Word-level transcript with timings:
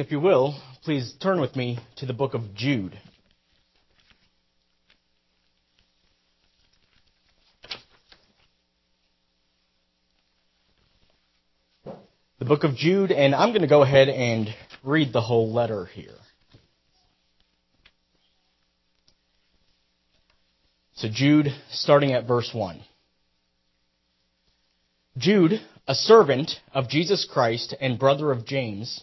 If 0.00 0.12
you 0.12 0.20
will, 0.20 0.54
please 0.84 1.12
turn 1.20 1.40
with 1.40 1.56
me 1.56 1.80
to 1.96 2.06
the 2.06 2.12
book 2.12 2.34
of 2.34 2.54
Jude. 2.54 2.96
The 12.38 12.44
book 12.44 12.62
of 12.62 12.76
Jude, 12.76 13.10
and 13.10 13.34
I'm 13.34 13.48
going 13.50 13.62
to 13.62 13.66
go 13.66 13.82
ahead 13.82 14.08
and 14.08 14.54
read 14.84 15.12
the 15.12 15.20
whole 15.20 15.52
letter 15.52 15.86
here. 15.86 16.14
So, 20.94 21.08
Jude, 21.12 21.48
starting 21.70 22.12
at 22.12 22.28
verse 22.28 22.50
1. 22.54 22.80
Jude, 25.16 25.60
a 25.88 25.94
servant 25.94 26.52
of 26.72 26.88
Jesus 26.88 27.28
Christ 27.28 27.74
and 27.80 27.98
brother 27.98 28.30
of 28.30 28.46
James, 28.46 29.02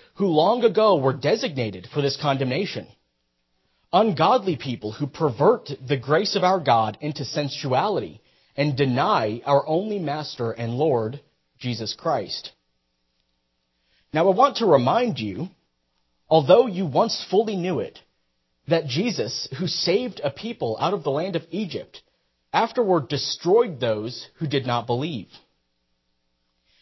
who 0.21 0.27
long 0.27 0.63
ago 0.63 0.97
were 0.97 1.13
designated 1.13 1.87
for 1.91 1.99
this 2.03 2.15
condemnation. 2.21 2.87
Ungodly 3.91 4.55
people 4.55 4.91
who 4.91 5.07
pervert 5.07 5.71
the 5.87 5.97
grace 5.97 6.35
of 6.35 6.43
our 6.43 6.59
God 6.59 6.95
into 7.01 7.25
sensuality 7.25 8.21
and 8.55 8.77
deny 8.77 9.41
our 9.47 9.67
only 9.67 9.97
Master 9.97 10.51
and 10.51 10.75
Lord, 10.75 11.19
Jesus 11.57 11.95
Christ. 11.95 12.51
Now 14.13 14.29
I 14.29 14.35
want 14.35 14.57
to 14.57 14.67
remind 14.67 15.17
you, 15.17 15.47
although 16.29 16.67
you 16.67 16.85
once 16.85 17.25
fully 17.31 17.55
knew 17.55 17.79
it, 17.79 17.97
that 18.67 18.85
Jesus, 18.85 19.47
who 19.57 19.65
saved 19.65 20.21
a 20.23 20.29
people 20.29 20.77
out 20.79 20.93
of 20.93 21.03
the 21.03 21.09
land 21.09 21.35
of 21.35 21.47
Egypt, 21.49 22.03
afterward 22.53 23.07
destroyed 23.07 23.79
those 23.79 24.27
who 24.35 24.45
did 24.45 24.67
not 24.67 24.85
believe. 24.85 25.29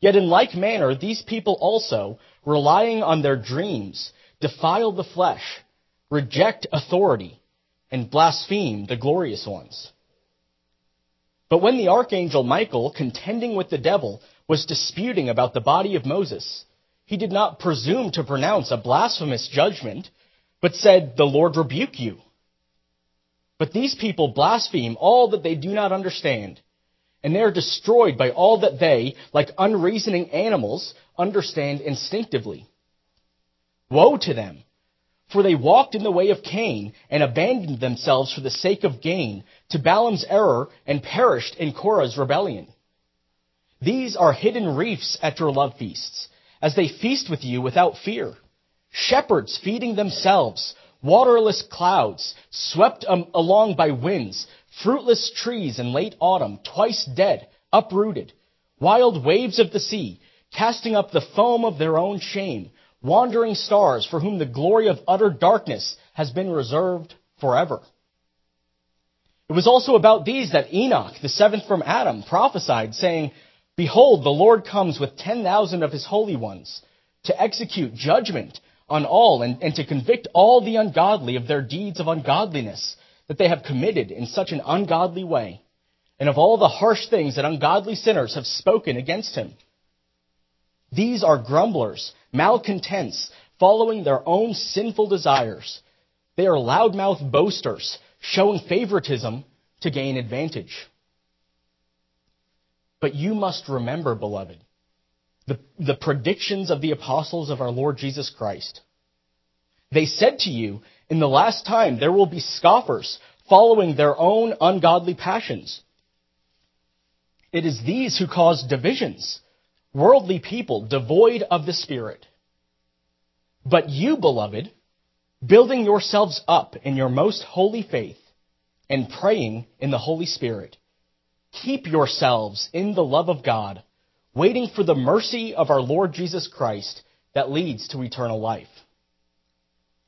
Yet 0.00 0.16
in 0.16 0.28
like 0.28 0.54
manner, 0.54 0.94
these 0.94 1.22
people 1.22 1.58
also, 1.60 2.18
relying 2.44 3.02
on 3.02 3.20
their 3.20 3.36
dreams, 3.36 4.12
defile 4.40 4.92
the 4.92 5.04
flesh, 5.04 5.42
reject 6.10 6.66
authority, 6.72 7.40
and 7.90 8.10
blaspheme 8.10 8.86
the 8.86 8.96
glorious 8.96 9.46
ones. 9.46 9.92
But 11.50 11.60
when 11.60 11.76
the 11.76 11.88
archangel 11.88 12.44
Michael, 12.44 12.92
contending 12.96 13.56
with 13.56 13.68
the 13.68 13.78
devil, 13.78 14.22
was 14.48 14.66
disputing 14.66 15.28
about 15.28 15.52
the 15.52 15.60
body 15.60 15.96
of 15.96 16.06
Moses, 16.06 16.64
he 17.04 17.16
did 17.16 17.32
not 17.32 17.58
presume 17.58 18.12
to 18.12 18.24
pronounce 18.24 18.70
a 18.70 18.76
blasphemous 18.76 19.48
judgment, 19.48 20.08
but 20.62 20.74
said, 20.74 21.14
The 21.16 21.24
Lord 21.24 21.56
rebuke 21.56 21.98
you. 21.98 22.18
But 23.58 23.72
these 23.72 23.94
people 23.94 24.28
blaspheme 24.28 24.96
all 24.98 25.30
that 25.30 25.42
they 25.42 25.56
do 25.56 25.70
not 25.70 25.92
understand 25.92 26.60
and 27.22 27.34
they 27.34 27.40
are 27.40 27.52
destroyed 27.52 28.16
by 28.16 28.30
all 28.30 28.60
that 28.60 28.78
they, 28.78 29.16
like 29.32 29.50
unreasoning 29.58 30.30
animals, 30.30 30.94
understand 31.18 31.80
instinctively. 31.80 32.66
Woe 33.90 34.16
to 34.18 34.34
them! 34.34 34.64
For 35.32 35.42
they 35.42 35.54
walked 35.54 35.94
in 35.94 36.02
the 36.02 36.10
way 36.10 36.30
of 36.30 36.42
Cain 36.42 36.92
and 37.08 37.22
abandoned 37.22 37.78
themselves 37.78 38.32
for 38.32 38.40
the 38.40 38.50
sake 38.50 38.82
of 38.82 39.00
gain 39.00 39.44
to 39.68 39.78
Balaam's 39.78 40.24
error 40.28 40.68
and 40.86 41.02
perished 41.02 41.54
in 41.56 41.72
Korah's 41.72 42.18
rebellion. 42.18 42.66
These 43.80 44.16
are 44.16 44.32
hidden 44.32 44.74
reefs 44.74 45.18
at 45.22 45.38
your 45.38 45.52
love 45.52 45.76
feasts, 45.78 46.28
as 46.60 46.74
they 46.74 46.88
feast 46.88 47.30
with 47.30 47.44
you 47.44 47.62
without 47.62 47.96
fear. 47.96 48.34
Shepherds 48.90 49.58
feeding 49.62 49.94
themselves, 49.94 50.74
waterless 51.00 51.62
clouds, 51.62 52.34
swept 52.50 53.04
um, 53.08 53.28
along 53.32 53.76
by 53.76 53.92
winds, 53.92 54.46
fruitless 54.82 55.30
trees 55.34 55.78
in 55.78 55.92
late 55.92 56.14
autumn, 56.20 56.58
twice 56.74 57.04
dead, 57.04 57.48
uprooted, 57.72 58.32
wild 58.78 59.24
waves 59.24 59.58
of 59.58 59.72
the 59.72 59.80
sea, 59.80 60.20
casting 60.52 60.94
up 60.94 61.10
the 61.10 61.26
foam 61.36 61.64
of 61.64 61.78
their 61.78 61.98
own 61.98 62.18
shame, 62.20 62.70
wandering 63.02 63.54
stars 63.54 64.06
for 64.06 64.20
whom 64.20 64.38
the 64.38 64.46
glory 64.46 64.88
of 64.88 64.98
utter 65.06 65.30
darkness 65.30 65.96
has 66.12 66.30
been 66.30 66.50
reserved 66.50 67.14
forever. 67.40 67.80
It 69.48 69.54
was 69.54 69.66
also 69.66 69.96
about 69.96 70.24
these 70.24 70.52
that 70.52 70.72
Enoch, 70.72 71.14
the 71.22 71.28
seventh 71.28 71.66
from 71.66 71.82
Adam, 71.84 72.22
prophesied, 72.22 72.94
saying, 72.94 73.32
Behold, 73.76 74.22
the 74.22 74.30
Lord 74.30 74.64
comes 74.64 75.00
with 75.00 75.16
ten 75.16 75.42
thousand 75.42 75.82
of 75.82 75.90
his 75.90 76.06
holy 76.06 76.36
ones 76.36 76.82
to 77.24 77.40
execute 77.40 77.94
judgment 77.94 78.60
on 78.88 79.04
all 79.04 79.42
and, 79.42 79.62
and 79.62 79.74
to 79.76 79.86
convict 79.86 80.28
all 80.34 80.60
the 80.60 80.76
ungodly 80.76 81.36
of 81.36 81.46
their 81.46 81.62
deeds 81.62 82.00
of 82.00 82.08
ungodliness 82.08 82.96
that 83.30 83.38
they 83.38 83.48
have 83.48 83.62
committed 83.62 84.10
in 84.10 84.26
such 84.26 84.50
an 84.50 84.60
ungodly 84.66 85.22
way, 85.22 85.62
and 86.18 86.28
of 86.28 86.36
all 86.36 86.58
the 86.58 86.66
harsh 86.66 87.06
things 87.08 87.36
that 87.36 87.44
ungodly 87.44 87.94
sinners 87.94 88.34
have 88.34 88.44
spoken 88.44 88.96
against 88.96 89.36
him. 89.36 89.54
These 90.90 91.22
are 91.22 91.38
grumblers, 91.40 92.10
malcontents, 92.32 93.30
following 93.60 94.02
their 94.02 94.28
own 94.28 94.54
sinful 94.54 95.10
desires. 95.10 95.80
They 96.36 96.48
are 96.48 96.56
loudmouth 96.56 97.30
boasters, 97.30 97.98
showing 98.18 98.58
favoritism 98.68 99.44
to 99.82 99.90
gain 99.92 100.16
advantage. 100.16 100.88
But 103.00 103.14
you 103.14 103.36
must 103.36 103.68
remember, 103.68 104.16
beloved, 104.16 104.58
the, 105.46 105.60
the 105.78 105.94
predictions 105.94 106.72
of 106.72 106.80
the 106.80 106.90
apostles 106.90 107.48
of 107.48 107.60
our 107.60 107.70
Lord 107.70 107.96
Jesus 107.96 108.28
Christ. 108.36 108.80
They 109.92 110.06
said 110.06 110.40
to 110.40 110.50
you 110.50 110.80
in 111.10 111.18
the 111.18 111.28
last 111.28 111.66
time, 111.66 111.98
there 111.98 112.12
will 112.12 112.26
be 112.26 112.38
scoffers 112.38 113.18
following 113.48 113.96
their 113.96 114.16
own 114.16 114.54
ungodly 114.60 115.14
passions. 115.14 115.82
It 117.52 117.66
is 117.66 117.82
these 117.84 118.16
who 118.16 118.28
cause 118.28 118.62
divisions, 118.62 119.40
worldly 119.92 120.38
people 120.38 120.86
devoid 120.86 121.42
of 121.42 121.66
the 121.66 121.72
Spirit. 121.72 122.24
But 123.66 123.90
you, 123.90 124.18
beloved, 124.18 124.70
building 125.44 125.84
yourselves 125.84 126.40
up 126.46 126.76
in 126.76 126.94
your 126.94 127.08
most 127.08 127.42
holy 127.42 127.82
faith 127.82 128.18
and 128.88 129.10
praying 129.20 129.66
in 129.80 129.90
the 129.90 129.98
Holy 129.98 130.26
Spirit, 130.26 130.76
keep 131.50 131.88
yourselves 131.88 132.70
in 132.72 132.94
the 132.94 133.04
love 133.04 133.28
of 133.28 133.42
God, 133.42 133.82
waiting 134.32 134.68
for 134.74 134.84
the 134.84 134.94
mercy 134.94 135.56
of 135.56 135.70
our 135.70 135.80
Lord 135.80 136.12
Jesus 136.12 136.46
Christ 136.46 137.02
that 137.34 137.50
leads 137.50 137.88
to 137.88 138.02
eternal 138.02 138.40
life 138.40 138.68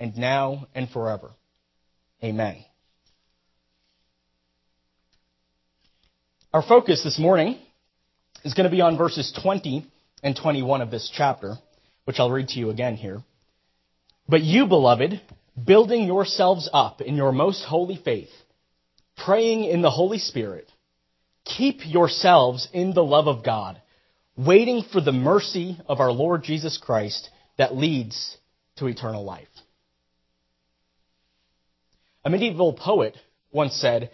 and 0.00 0.16
now 0.16 0.66
and 0.74 0.88
forever. 0.88 1.30
Amen. 2.24 2.64
Our 6.52 6.62
focus 6.62 7.04
this 7.04 7.18
morning 7.18 7.58
is 8.42 8.54
going 8.54 8.64
to 8.64 8.74
be 8.74 8.80
on 8.80 8.98
verses 8.98 9.32
20 9.40 9.86
and 10.22 10.34
21 10.34 10.80
of 10.80 10.90
this 10.90 11.12
chapter, 11.14 11.54
which 12.06 12.18
I'll 12.18 12.30
read 12.30 12.48
to 12.48 12.58
you 12.58 12.70
again 12.70 12.96
here. 12.96 13.22
But 14.28 14.42
you, 14.42 14.66
beloved, 14.66 15.20
building 15.62 16.06
yourselves 16.06 16.68
up 16.72 17.00
in 17.00 17.14
your 17.14 17.30
most 17.30 17.64
holy 17.64 18.00
faith, 18.02 18.30
praying 19.24 19.64
in 19.64 19.82
the 19.82 19.90
Holy 19.90 20.18
Spirit, 20.18 20.70
keep 21.44 21.86
yourselves 21.86 22.68
in 22.72 22.94
the 22.94 23.04
love 23.04 23.28
of 23.28 23.44
God, 23.44 23.80
waiting 24.36 24.82
for 24.92 25.00
the 25.00 25.12
mercy 25.12 25.78
of 25.86 26.00
our 26.00 26.10
Lord 26.10 26.42
Jesus 26.42 26.78
Christ 26.78 27.28
that 27.58 27.76
leads 27.76 28.36
to 28.76 28.86
eternal 28.86 29.24
life. 29.24 29.48
A 32.24 32.30
medieval 32.30 32.72
poet 32.72 33.16
once 33.50 33.74
said 33.74 34.10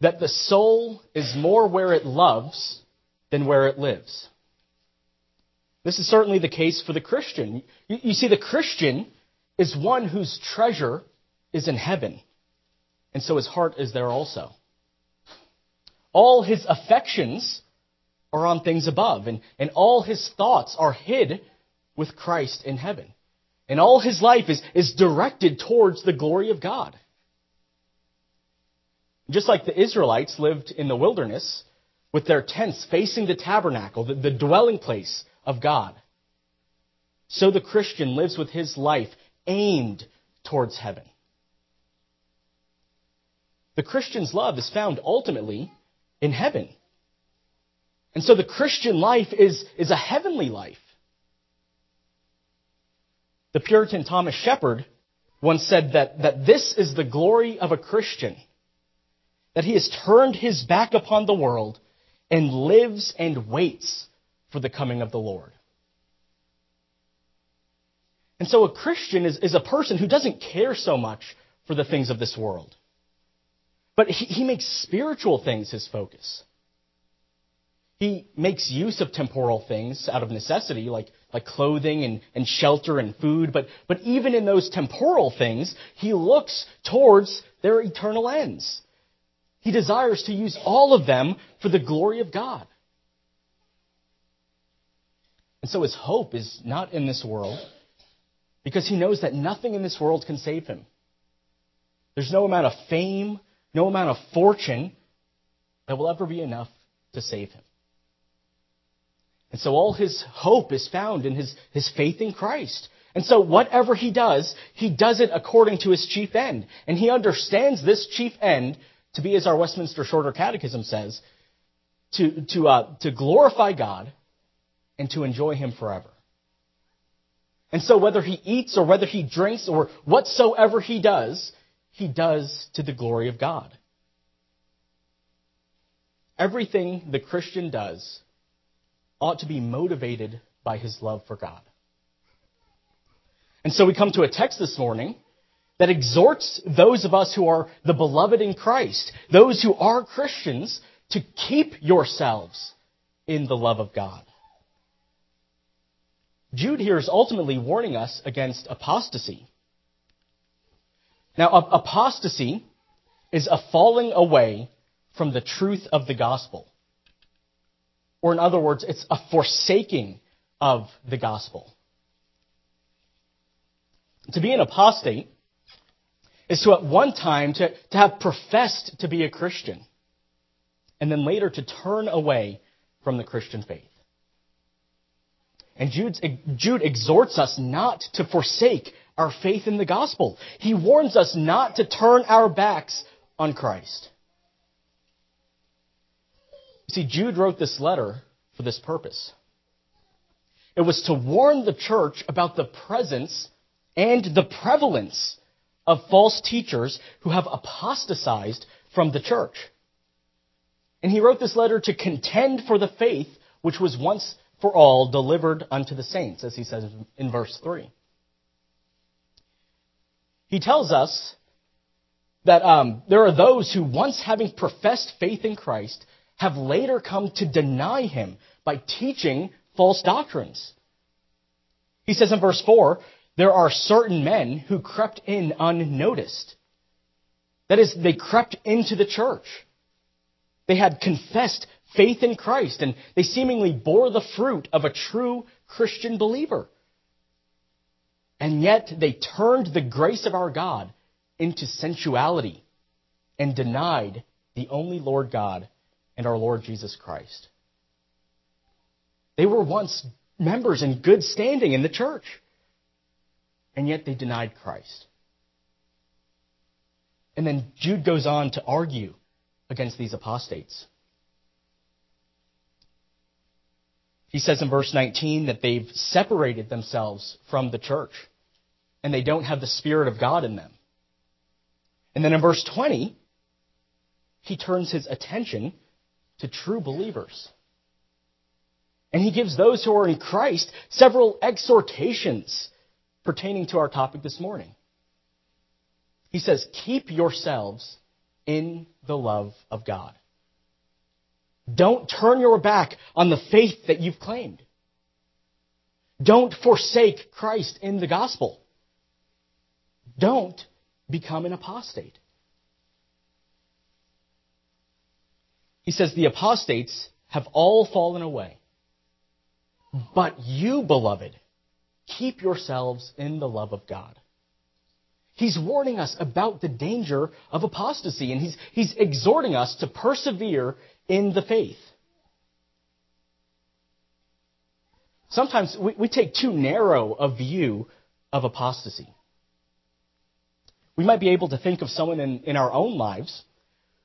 that 0.00 0.20
the 0.20 0.28
soul 0.28 1.02
is 1.14 1.34
more 1.36 1.68
where 1.68 1.92
it 1.92 2.04
loves 2.04 2.80
than 3.30 3.46
where 3.46 3.68
it 3.68 3.78
lives. 3.78 4.28
This 5.84 5.98
is 5.98 6.06
certainly 6.08 6.40
the 6.40 6.48
case 6.48 6.82
for 6.84 6.92
the 6.92 7.00
Christian. 7.00 7.62
You, 7.88 8.12
see, 8.12 8.28
the 8.28 8.36
Christian 8.36 9.06
is 9.56 9.76
one 9.76 10.08
whose 10.08 10.40
treasure 10.54 11.02
is 11.52 11.68
in 11.68 11.76
heaven, 11.76 12.20
and 13.14 13.22
so 13.22 13.36
his 13.36 13.46
heart 13.46 13.74
is 13.78 13.92
there 13.92 14.08
also. 14.08 14.50
All 16.12 16.42
his 16.42 16.66
affections 16.68 17.62
are 18.32 18.46
on 18.46 18.62
things 18.62 18.88
above, 18.88 19.28
and, 19.28 19.40
and 19.58 19.70
all 19.74 20.02
his 20.02 20.30
thoughts 20.36 20.74
are 20.78 20.92
hid 20.92 21.40
with 21.94 22.16
Christ 22.16 22.64
in 22.64 22.76
heaven. 22.76 23.12
And 23.68 23.80
all 23.80 24.00
his 24.00 24.20
life 24.20 24.48
is, 24.48 24.60
is 24.74 24.94
directed 24.94 25.60
towards 25.60 26.02
the 26.02 26.12
glory 26.12 26.50
of 26.50 26.60
God. 26.60 26.98
Just 29.30 29.48
like 29.48 29.64
the 29.64 29.80
Israelites 29.80 30.38
lived 30.38 30.70
in 30.70 30.88
the 30.88 30.96
wilderness 30.96 31.64
with 32.12 32.26
their 32.26 32.42
tents 32.42 32.86
facing 32.90 33.26
the 33.26 33.34
tabernacle, 33.34 34.04
the, 34.04 34.14
the 34.14 34.30
dwelling 34.30 34.78
place 34.78 35.24
of 35.44 35.60
God. 35.60 35.94
So 37.28 37.50
the 37.50 37.60
Christian 37.60 38.14
lives 38.14 38.38
with 38.38 38.50
his 38.50 38.76
life 38.76 39.08
aimed 39.46 40.04
towards 40.44 40.78
heaven. 40.78 41.02
The 43.74 43.82
Christian's 43.82 44.32
love 44.32 44.58
is 44.58 44.70
found 44.70 45.00
ultimately 45.04 45.72
in 46.20 46.32
heaven. 46.32 46.68
And 48.14 48.24
so 48.24 48.34
the 48.34 48.44
Christian 48.44 48.98
life 48.98 49.32
is, 49.32 49.64
is 49.76 49.90
a 49.90 49.96
heavenly 49.96 50.48
life. 50.48 50.78
The 53.52 53.60
Puritan 53.60 54.04
Thomas 54.04 54.34
Shepard 54.34 54.86
once 55.42 55.62
said 55.66 55.92
that, 55.92 56.22
that 56.22 56.46
this 56.46 56.74
is 56.78 56.94
the 56.94 57.04
glory 57.04 57.58
of 57.58 57.72
a 57.72 57.76
Christian, 57.76 58.36
that 59.56 59.64
he 59.64 59.72
has 59.72 59.90
turned 60.04 60.36
his 60.36 60.62
back 60.64 60.92
upon 60.92 61.24
the 61.24 61.34
world 61.34 61.80
and 62.30 62.50
lives 62.50 63.14
and 63.18 63.48
waits 63.48 64.06
for 64.52 64.60
the 64.60 64.68
coming 64.68 65.00
of 65.00 65.10
the 65.10 65.18
Lord. 65.18 65.50
And 68.38 68.46
so 68.46 68.64
a 68.64 68.70
Christian 68.70 69.24
is, 69.24 69.38
is 69.38 69.54
a 69.54 69.60
person 69.60 69.96
who 69.96 70.06
doesn't 70.06 70.42
care 70.52 70.74
so 70.74 70.98
much 70.98 71.22
for 71.66 71.74
the 71.74 71.86
things 71.86 72.10
of 72.10 72.18
this 72.18 72.36
world. 72.36 72.76
But 73.96 74.08
he, 74.08 74.26
he 74.26 74.44
makes 74.44 74.66
spiritual 74.82 75.42
things 75.42 75.70
his 75.70 75.88
focus. 75.90 76.42
He 77.98 78.26
makes 78.36 78.70
use 78.70 79.00
of 79.00 79.12
temporal 79.12 79.64
things 79.66 80.06
out 80.12 80.22
of 80.22 80.30
necessity, 80.30 80.90
like, 80.90 81.08
like 81.32 81.46
clothing 81.46 82.04
and, 82.04 82.20
and 82.34 82.46
shelter 82.46 82.98
and 82.98 83.16
food. 83.16 83.54
But, 83.54 83.68
but 83.88 84.02
even 84.02 84.34
in 84.34 84.44
those 84.44 84.68
temporal 84.68 85.32
things, 85.36 85.74
he 85.94 86.12
looks 86.12 86.66
towards 86.84 87.42
their 87.62 87.80
eternal 87.80 88.28
ends. 88.28 88.82
He 89.66 89.72
desires 89.72 90.22
to 90.26 90.32
use 90.32 90.56
all 90.64 90.94
of 90.94 91.06
them 91.06 91.34
for 91.60 91.68
the 91.68 91.80
glory 91.80 92.20
of 92.20 92.30
God. 92.30 92.68
And 95.60 95.68
so 95.68 95.82
his 95.82 95.92
hope 95.92 96.36
is 96.36 96.60
not 96.64 96.92
in 96.92 97.04
this 97.04 97.24
world 97.24 97.58
because 98.62 98.88
he 98.88 98.96
knows 98.96 99.22
that 99.22 99.34
nothing 99.34 99.74
in 99.74 99.82
this 99.82 99.98
world 100.00 100.22
can 100.24 100.38
save 100.38 100.68
him. 100.68 100.86
There's 102.14 102.30
no 102.30 102.44
amount 102.44 102.66
of 102.66 102.74
fame, 102.88 103.40
no 103.74 103.88
amount 103.88 104.10
of 104.10 104.18
fortune 104.32 104.92
that 105.88 105.98
will 105.98 106.10
ever 106.10 106.26
be 106.26 106.40
enough 106.40 106.68
to 107.14 107.20
save 107.20 107.50
him. 107.50 107.64
And 109.50 109.60
so 109.60 109.72
all 109.72 109.92
his 109.92 110.24
hope 110.30 110.70
is 110.70 110.86
found 110.86 111.26
in 111.26 111.34
his, 111.34 111.56
his 111.72 111.90
faith 111.96 112.20
in 112.20 112.32
Christ. 112.32 112.88
And 113.16 113.24
so 113.24 113.40
whatever 113.40 113.96
he 113.96 114.12
does, 114.12 114.54
he 114.74 114.94
does 114.94 115.18
it 115.18 115.30
according 115.34 115.78
to 115.78 115.90
his 115.90 116.06
chief 116.06 116.36
end. 116.36 116.68
And 116.86 116.96
he 116.96 117.10
understands 117.10 117.84
this 117.84 118.06
chief 118.06 118.32
end 118.40 118.78
to 119.16 119.22
be, 119.22 119.34
as 119.36 119.46
our 119.46 119.56
Westminster 119.56 120.04
Shorter 120.04 120.32
Catechism 120.32 120.84
says, 120.84 121.20
to, 122.12 122.46
to, 122.50 122.68
uh, 122.68 122.96
to 123.00 123.10
glorify 123.10 123.72
God 123.72 124.12
and 124.98 125.10
to 125.10 125.24
enjoy 125.24 125.54
Him 125.54 125.72
forever. 125.72 126.08
And 127.72 127.82
so 127.82 127.98
whether 127.98 128.22
he 128.22 128.40
eats 128.44 128.78
or 128.78 128.86
whether 128.86 129.06
he 129.06 129.22
drinks 129.22 129.68
or 129.68 129.90
whatsoever 130.04 130.80
he 130.80 131.02
does, 131.02 131.52
he 131.90 132.08
does 132.08 132.68
to 132.74 132.82
the 132.82 132.92
glory 132.92 133.28
of 133.28 133.38
God. 133.38 133.76
Everything 136.38 137.08
the 137.10 137.20
Christian 137.20 137.70
does 137.70 138.20
ought 139.20 139.40
to 139.40 139.46
be 139.46 139.60
motivated 139.60 140.40
by 140.62 140.78
his 140.78 140.98
love 141.00 141.22
for 141.26 141.36
God. 141.36 141.60
And 143.64 143.72
so 143.72 143.84
we 143.84 143.94
come 143.94 144.12
to 144.12 144.22
a 144.22 144.28
text 144.28 144.58
this 144.58 144.78
morning 144.78 145.16
that 145.78 145.90
exhorts 145.90 146.60
those 146.64 147.04
of 147.04 147.14
us 147.14 147.34
who 147.34 147.48
are 147.48 147.68
the 147.84 147.94
beloved 147.94 148.40
in 148.40 148.54
Christ, 148.54 149.12
those 149.30 149.62
who 149.62 149.74
are 149.74 150.04
Christians, 150.04 150.80
to 151.10 151.20
keep 151.48 151.74
yourselves 151.80 152.72
in 153.26 153.46
the 153.46 153.56
love 153.56 153.78
of 153.78 153.94
God. 153.94 154.24
Jude 156.54 156.80
here 156.80 156.98
is 156.98 157.08
ultimately 157.08 157.58
warning 157.58 157.96
us 157.96 158.22
against 158.24 158.66
apostasy. 158.70 159.46
Now, 161.36 161.50
apostasy 161.50 162.64
is 163.30 163.46
a 163.46 163.58
falling 163.70 164.12
away 164.12 164.70
from 165.18 165.32
the 165.32 165.42
truth 165.42 165.86
of 165.92 166.06
the 166.06 166.14
gospel. 166.14 166.72
Or, 168.22 168.32
in 168.32 168.38
other 168.38 168.58
words, 168.58 168.84
it's 168.88 169.04
a 169.10 169.18
forsaking 169.30 170.20
of 170.60 170.88
the 171.08 171.18
gospel. 171.18 171.72
To 174.32 174.40
be 174.40 174.52
an 174.52 174.60
apostate 174.60 175.28
is 176.48 176.62
to 176.62 176.72
at 176.72 176.84
one 176.84 177.12
time 177.12 177.52
to, 177.54 177.70
to 177.90 177.96
have 177.96 178.20
professed 178.20 178.96
to 179.00 179.08
be 179.08 179.24
a 179.24 179.30
Christian 179.30 179.84
and 181.00 181.10
then 181.10 181.24
later 181.24 181.50
to 181.50 181.64
turn 181.64 182.08
away 182.08 182.60
from 183.02 183.16
the 183.16 183.24
Christian 183.24 183.62
faith. 183.62 183.82
And 185.76 185.90
Jude's, 185.90 186.20
Jude 186.56 186.82
exhorts 186.82 187.38
us 187.38 187.56
not 187.58 188.02
to 188.14 188.24
forsake 188.24 188.92
our 189.18 189.32
faith 189.42 189.66
in 189.66 189.76
the 189.76 189.84
gospel. 189.84 190.38
He 190.58 190.74
warns 190.74 191.16
us 191.16 191.34
not 191.36 191.76
to 191.76 191.86
turn 191.86 192.22
our 192.26 192.48
backs 192.48 193.04
on 193.38 193.52
Christ. 193.52 194.08
See, 196.88 197.06
Jude 197.06 197.36
wrote 197.36 197.58
this 197.58 197.80
letter 197.80 198.16
for 198.56 198.62
this 198.62 198.78
purpose. 198.78 199.32
It 200.76 200.82
was 200.82 201.02
to 201.02 201.14
warn 201.14 201.64
the 201.64 201.74
church 201.74 202.24
about 202.28 202.56
the 202.56 202.64
presence 202.86 203.48
and 203.96 204.24
the 204.24 204.44
prevalence 204.62 205.36
of 205.86 206.00
false 206.10 206.40
teachers 206.40 206.98
who 207.20 207.30
have 207.30 207.46
apostatized 207.50 208.66
from 208.94 209.12
the 209.12 209.20
church. 209.20 209.54
And 211.02 211.12
he 211.12 211.20
wrote 211.20 211.38
this 211.38 211.56
letter 211.56 211.80
to 211.80 211.94
contend 211.94 212.62
for 212.66 212.78
the 212.78 212.88
faith 212.88 213.28
which 213.62 213.78
was 213.78 213.96
once 213.96 214.34
for 214.60 214.74
all 214.74 215.10
delivered 215.10 215.64
unto 215.70 215.94
the 215.94 216.02
saints, 216.02 216.42
as 216.42 216.56
he 216.56 216.64
says 216.64 216.84
in 217.16 217.30
verse 217.30 217.58
3. 217.62 217.90
He 220.48 220.60
tells 220.60 220.92
us 220.92 221.34
that 222.44 222.62
um, 222.62 223.02
there 223.08 223.26
are 223.26 223.34
those 223.34 223.72
who, 223.72 223.82
once 223.82 224.22
having 224.24 224.52
professed 224.52 225.12
faith 225.20 225.44
in 225.44 225.56
Christ, 225.56 226.04
have 226.36 226.56
later 226.56 227.00
come 227.00 227.30
to 227.36 227.46
deny 227.46 228.02
him 228.02 228.38
by 228.64 228.76
teaching 228.76 229.50
false 229.76 230.02
doctrines. 230.02 230.72
He 232.04 232.14
says 232.14 232.32
in 232.32 232.40
verse 232.40 232.62
4 232.64 233.00
there 233.36 233.52
are 233.52 233.70
certain 233.70 234.24
men 234.24 234.58
who 234.58 234.80
crept 234.80 235.20
in 235.26 235.52
unnoticed. 235.58 236.56
That 237.68 237.78
is, 237.78 237.94
they 238.00 238.14
crept 238.14 238.56
into 238.64 238.96
the 238.96 239.06
church. 239.06 239.44
They 240.68 240.76
had 240.76 241.00
confessed 241.00 241.66
faith 241.94 242.22
in 242.22 242.36
Christ, 242.36 242.82
and 242.82 242.94
they 243.14 243.22
seemingly 243.22 243.72
bore 243.72 244.10
the 244.10 244.24
fruit 244.36 244.68
of 244.72 244.84
a 244.84 244.92
true 244.92 245.46
Christian 245.66 246.18
believer. 246.18 246.68
And 248.40 248.62
yet 248.62 248.90
they 248.98 249.12
turned 249.12 249.72
the 249.72 249.80
grace 249.80 250.26
of 250.26 250.34
our 250.34 250.50
God 250.50 250.92
into 251.38 251.66
sensuality 251.66 252.62
and 253.38 253.54
denied 253.54 254.24
the 254.54 254.68
only 254.68 254.98
Lord 254.98 255.30
God 255.30 255.68
and 256.16 256.26
our 256.26 256.36
Lord 256.36 256.62
Jesus 256.62 256.96
Christ. 256.96 257.48
They 259.36 259.46
were 259.46 259.62
once 259.62 260.06
members 260.38 260.82
in 260.82 261.02
good 261.02 261.22
standing 261.22 261.72
in 261.72 261.82
the 261.82 261.88
church, 261.88 262.24
and 263.76 263.86
yet 263.86 264.04
they 264.04 264.14
denied 264.14 264.52
Christ. 264.62 265.06
And 267.36 267.46
then 267.46 267.72
Jude 267.76 268.04
goes 268.04 268.26
on 268.26 268.50
to 268.52 268.64
argue 268.64 269.14
against 269.68 269.98
these 269.98 270.14
apostates. 270.14 270.86
He 274.28 274.38
says 274.38 274.62
in 274.62 274.70
verse 274.70 274.92
19 274.92 275.46
that 275.46 275.62
they've 275.62 275.88
separated 275.92 276.68
themselves 276.68 277.36
from 277.50 277.70
the 277.70 277.78
church 277.78 278.12
and 279.02 279.12
they 279.12 279.22
don't 279.22 279.44
have 279.44 279.60
the 279.60 279.66
Spirit 279.66 280.08
of 280.08 280.18
God 280.18 280.44
in 280.44 280.56
them. 280.56 280.72
And 282.14 282.24
then 282.24 282.32
in 282.32 282.40
verse 282.40 282.64
20, 282.74 283.14
he 284.40 284.56
turns 284.56 284.90
his 284.90 285.06
attention 285.06 285.74
to 286.38 286.48
true 286.48 286.80
believers. 286.80 287.48
And 289.12 289.22
he 289.22 289.30
gives 289.30 289.56
those 289.56 289.84
who 289.84 289.94
are 289.96 290.08
in 290.08 290.18
Christ 290.18 290.70
several 290.88 291.38
exhortations 291.40 292.68
pertaining 293.26 293.66
to 293.68 293.78
our 293.78 293.88
topic 293.88 294.22
this 294.22 294.40
morning. 294.40 294.74
He 296.30 296.38
says, 296.38 296.66
Keep 296.84 297.10
yourselves 297.10 297.96
in 298.46 298.86
the 299.06 299.16
love 299.16 299.52
of 299.70 299.84
God. 299.84 300.14
Don't 301.72 302.06
turn 302.06 302.40
your 302.40 302.58
back 302.58 302.96
on 303.14 303.28
the 303.28 303.40
faith 303.50 303.86
that 303.88 304.00
you've 304.00 304.20
claimed. 304.20 304.62
Don't 306.22 306.54
forsake 306.62 307.30
Christ 307.32 307.78
in 307.82 307.98
the 307.98 308.06
gospel. 308.06 308.60
Don't 310.18 310.58
become 311.10 311.44
an 311.44 311.52
apostate. 311.52 312.18
He 315.82 315.90
says 315.92 316.14
the 316.14 316.26
apostates 316.26 317.08
have 317.28 317.46
all 317.52 317.86
fallen 317.86 318.22
away. 318.22 318.58
But 320.14 320.40
you, 320.40 320.82
beloved, 320.82 321.38
keep 322.06 322.42
yourselves 322.42 323.12
in 323.16 323.40
the 323.40 323.48
love 323.48 323.72
of 323.72 323.86
God. 323.86 324.18
He's 325.34 325.58
warning 325.58 325.98
us 325.98 326.16
about 326.18 326.62
the 326.62 326.68
danger 326.68 327.30
of 327.50 327.62
apostasy, 327.62 328.32
and 328.32 328.40
he's, 328.40 328.56
he's 328.72 328.94
exhorting 328.96 329.54
us 329.54 329.76
to 329.80 329.86
persevere 329.86 330.76
in 331.08 331.34
the 331.34 331.42
faith. 331.42 331.76
Sometimes 335.28 335.76
we, 335.78 335.94
we 335.98 336.08
take 336.08 336.32
too 336.32 336.52
narrow 336.52 337.12
a 337.12 337.34
view 337.34 337.88
of 338.32 338.44
apostasy. 338.44 339.08
We 340.96 341.04
might 341.04 341.20
be 341.20 341.30
able 341.30 341.50
to 341.50 341.58
think 341.58 341.82
of 341.82 341.90
someone 341.90 342.20
in, 342.20 342.40
in 342.44 342.56
our 342.56 342.72
own 342.72 342.96
lives 342.96 343.42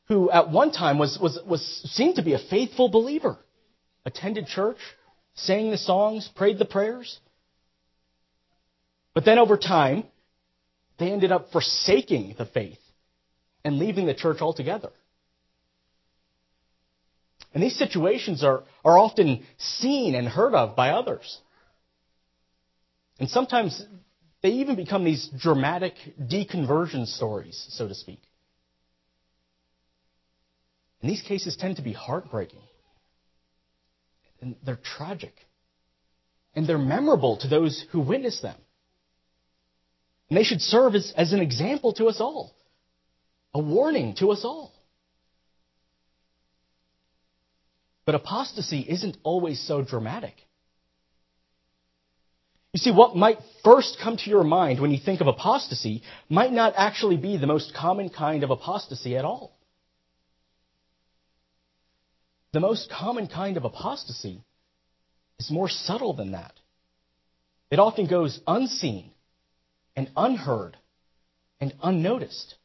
who 0.09 0.29
at 0.29 0.51
one 0.51 0.71
time 0.71 0.99
was, 0.99 1.17
was, 1.21 1.39
was 1.47 1.61
seemed 1.93 2.15
to 2.15 2.23
be 2.23 2.33
a 2.33 2.39
faithful 2.49 2.89
believer, 2.89 3.37
attended 4.05 4.47
church, 4.47 4.77
sang 5.35 5.71
the 5.71 5.77
songs, 5.77 6.29
prayed 6.35 6.59
the 6.59 6.65
prayers. 6.65 7.19
But 9.13 9.25
then 9.25 9.39
over 9.39 9.57
time, 9.57 10.05
they 10.99 11.11
ended 11.11 11.31
up 11.31 11.51
forsaking 11.51 12.35
the 12.37 12.45
faith 12.45 12.79
and 13.63 13.79
leaving 13.79 14.05
the 14.05 14.13
church 14.13 14.41
altogether. 14.41 14.91
And 17.53 17.61
these 17.61 17.77
situations 17.77 18.43
are, 18.43 18.63
are 18.85 18.97
often 18.97 19.45
seen 19.57 20.15
and 20.15 20.27
heard 20.27 20.53
of 20.53 20.75
by 20.75 20.91
others. 20.91 21.39
And 23.19 23.29
sometimes 23.29 23.85
they 24.41 24.49
even 24.49 24.75
become 24.75 25.03
these 25.03 25.29
dramatic 25.37 25.93
deconversion 26.19 27.07
stories, 27.07 27.65
so 27.69 27.87
to 27.87 27.93
speak. 27.93 28.21
And 31.01 31.11
these 31.11 31.21
cases 31.21 31.57
tend 31.57 31.75
to 31.75 31.81
be 31.81 31.93
heartbreaking. 31.93 32.61
And 34.39 34.55
they're 34.63 34.79
tragic. 34.81 35.33
And 36.55 36.65
they're 36.65 36.77
memorable 36.77 37.37
to 37.37 37.47
those 37.47 37.85
who 37.91 37.99
witness 37.99 38.41
them. 38.41 38.57
And 40.31 40.37
they 40.37 40.43
should 40.43 40.61
serve 40.61 40.95
as, 40.95 41.11
as 41.17 41.33
an 41.33 41.41
example 41.41 41.91
to 41.95 42.05
us 42.05 42.21
all, 42.21 42.55
a 43.53 43.59
warning 43.59 44.15
to 44.19 44.31
us 44.31 44.45
all. 44.45 44.71
But 48.05 48.15
apostasy 48.15 48.79
isn't 48.79 49.17
always 49.23 49.59
so 49.59 49.81
dramatic. 49.81 50.35
You 52.71 52.77
see, 52.77 52.91
what 52.91 53.13
might 53.13 53.39
first 53.65 53.97
come 54.01 54.15
to 54.15 54.29
your 54.29 54.45
mind 54.45 54.79
when 54.79 54.91
you 54.91 54.99
think 55.03 55.19
of 55.19 55.27
apostasy 55.27 56.01
might 56.29 56.53
not 56.53 56.75
actually 56.77 57.17
be 57.17 57.35
the 57.35 57.45
most 57.45 57.73
common 57.73 58.07
kind 58.07 58.45
of 58.45 58.51
apostasy 58.51 59.17
at 59.17 59.25
all. 59.25 59.57
The 62.53 62.61
most 62.61 62.89
common 62.89 63.27
kind 63.27 63.57
of 63.57 63.65
apostasy 63.65 64.45
is 65.39 65.51
more 65.51 65.67
subtle 65.67 66.13
than 66.13 66.31
that. 66.31 66.53
It 67.69 67.79
often 67.79 68.07
goes 68.07 68.39
unseen 68.47 69.10
and 69.95 70.09
unheard 70.15 70.77
and 71.59 71.73
unnoticed. 71.83 72.55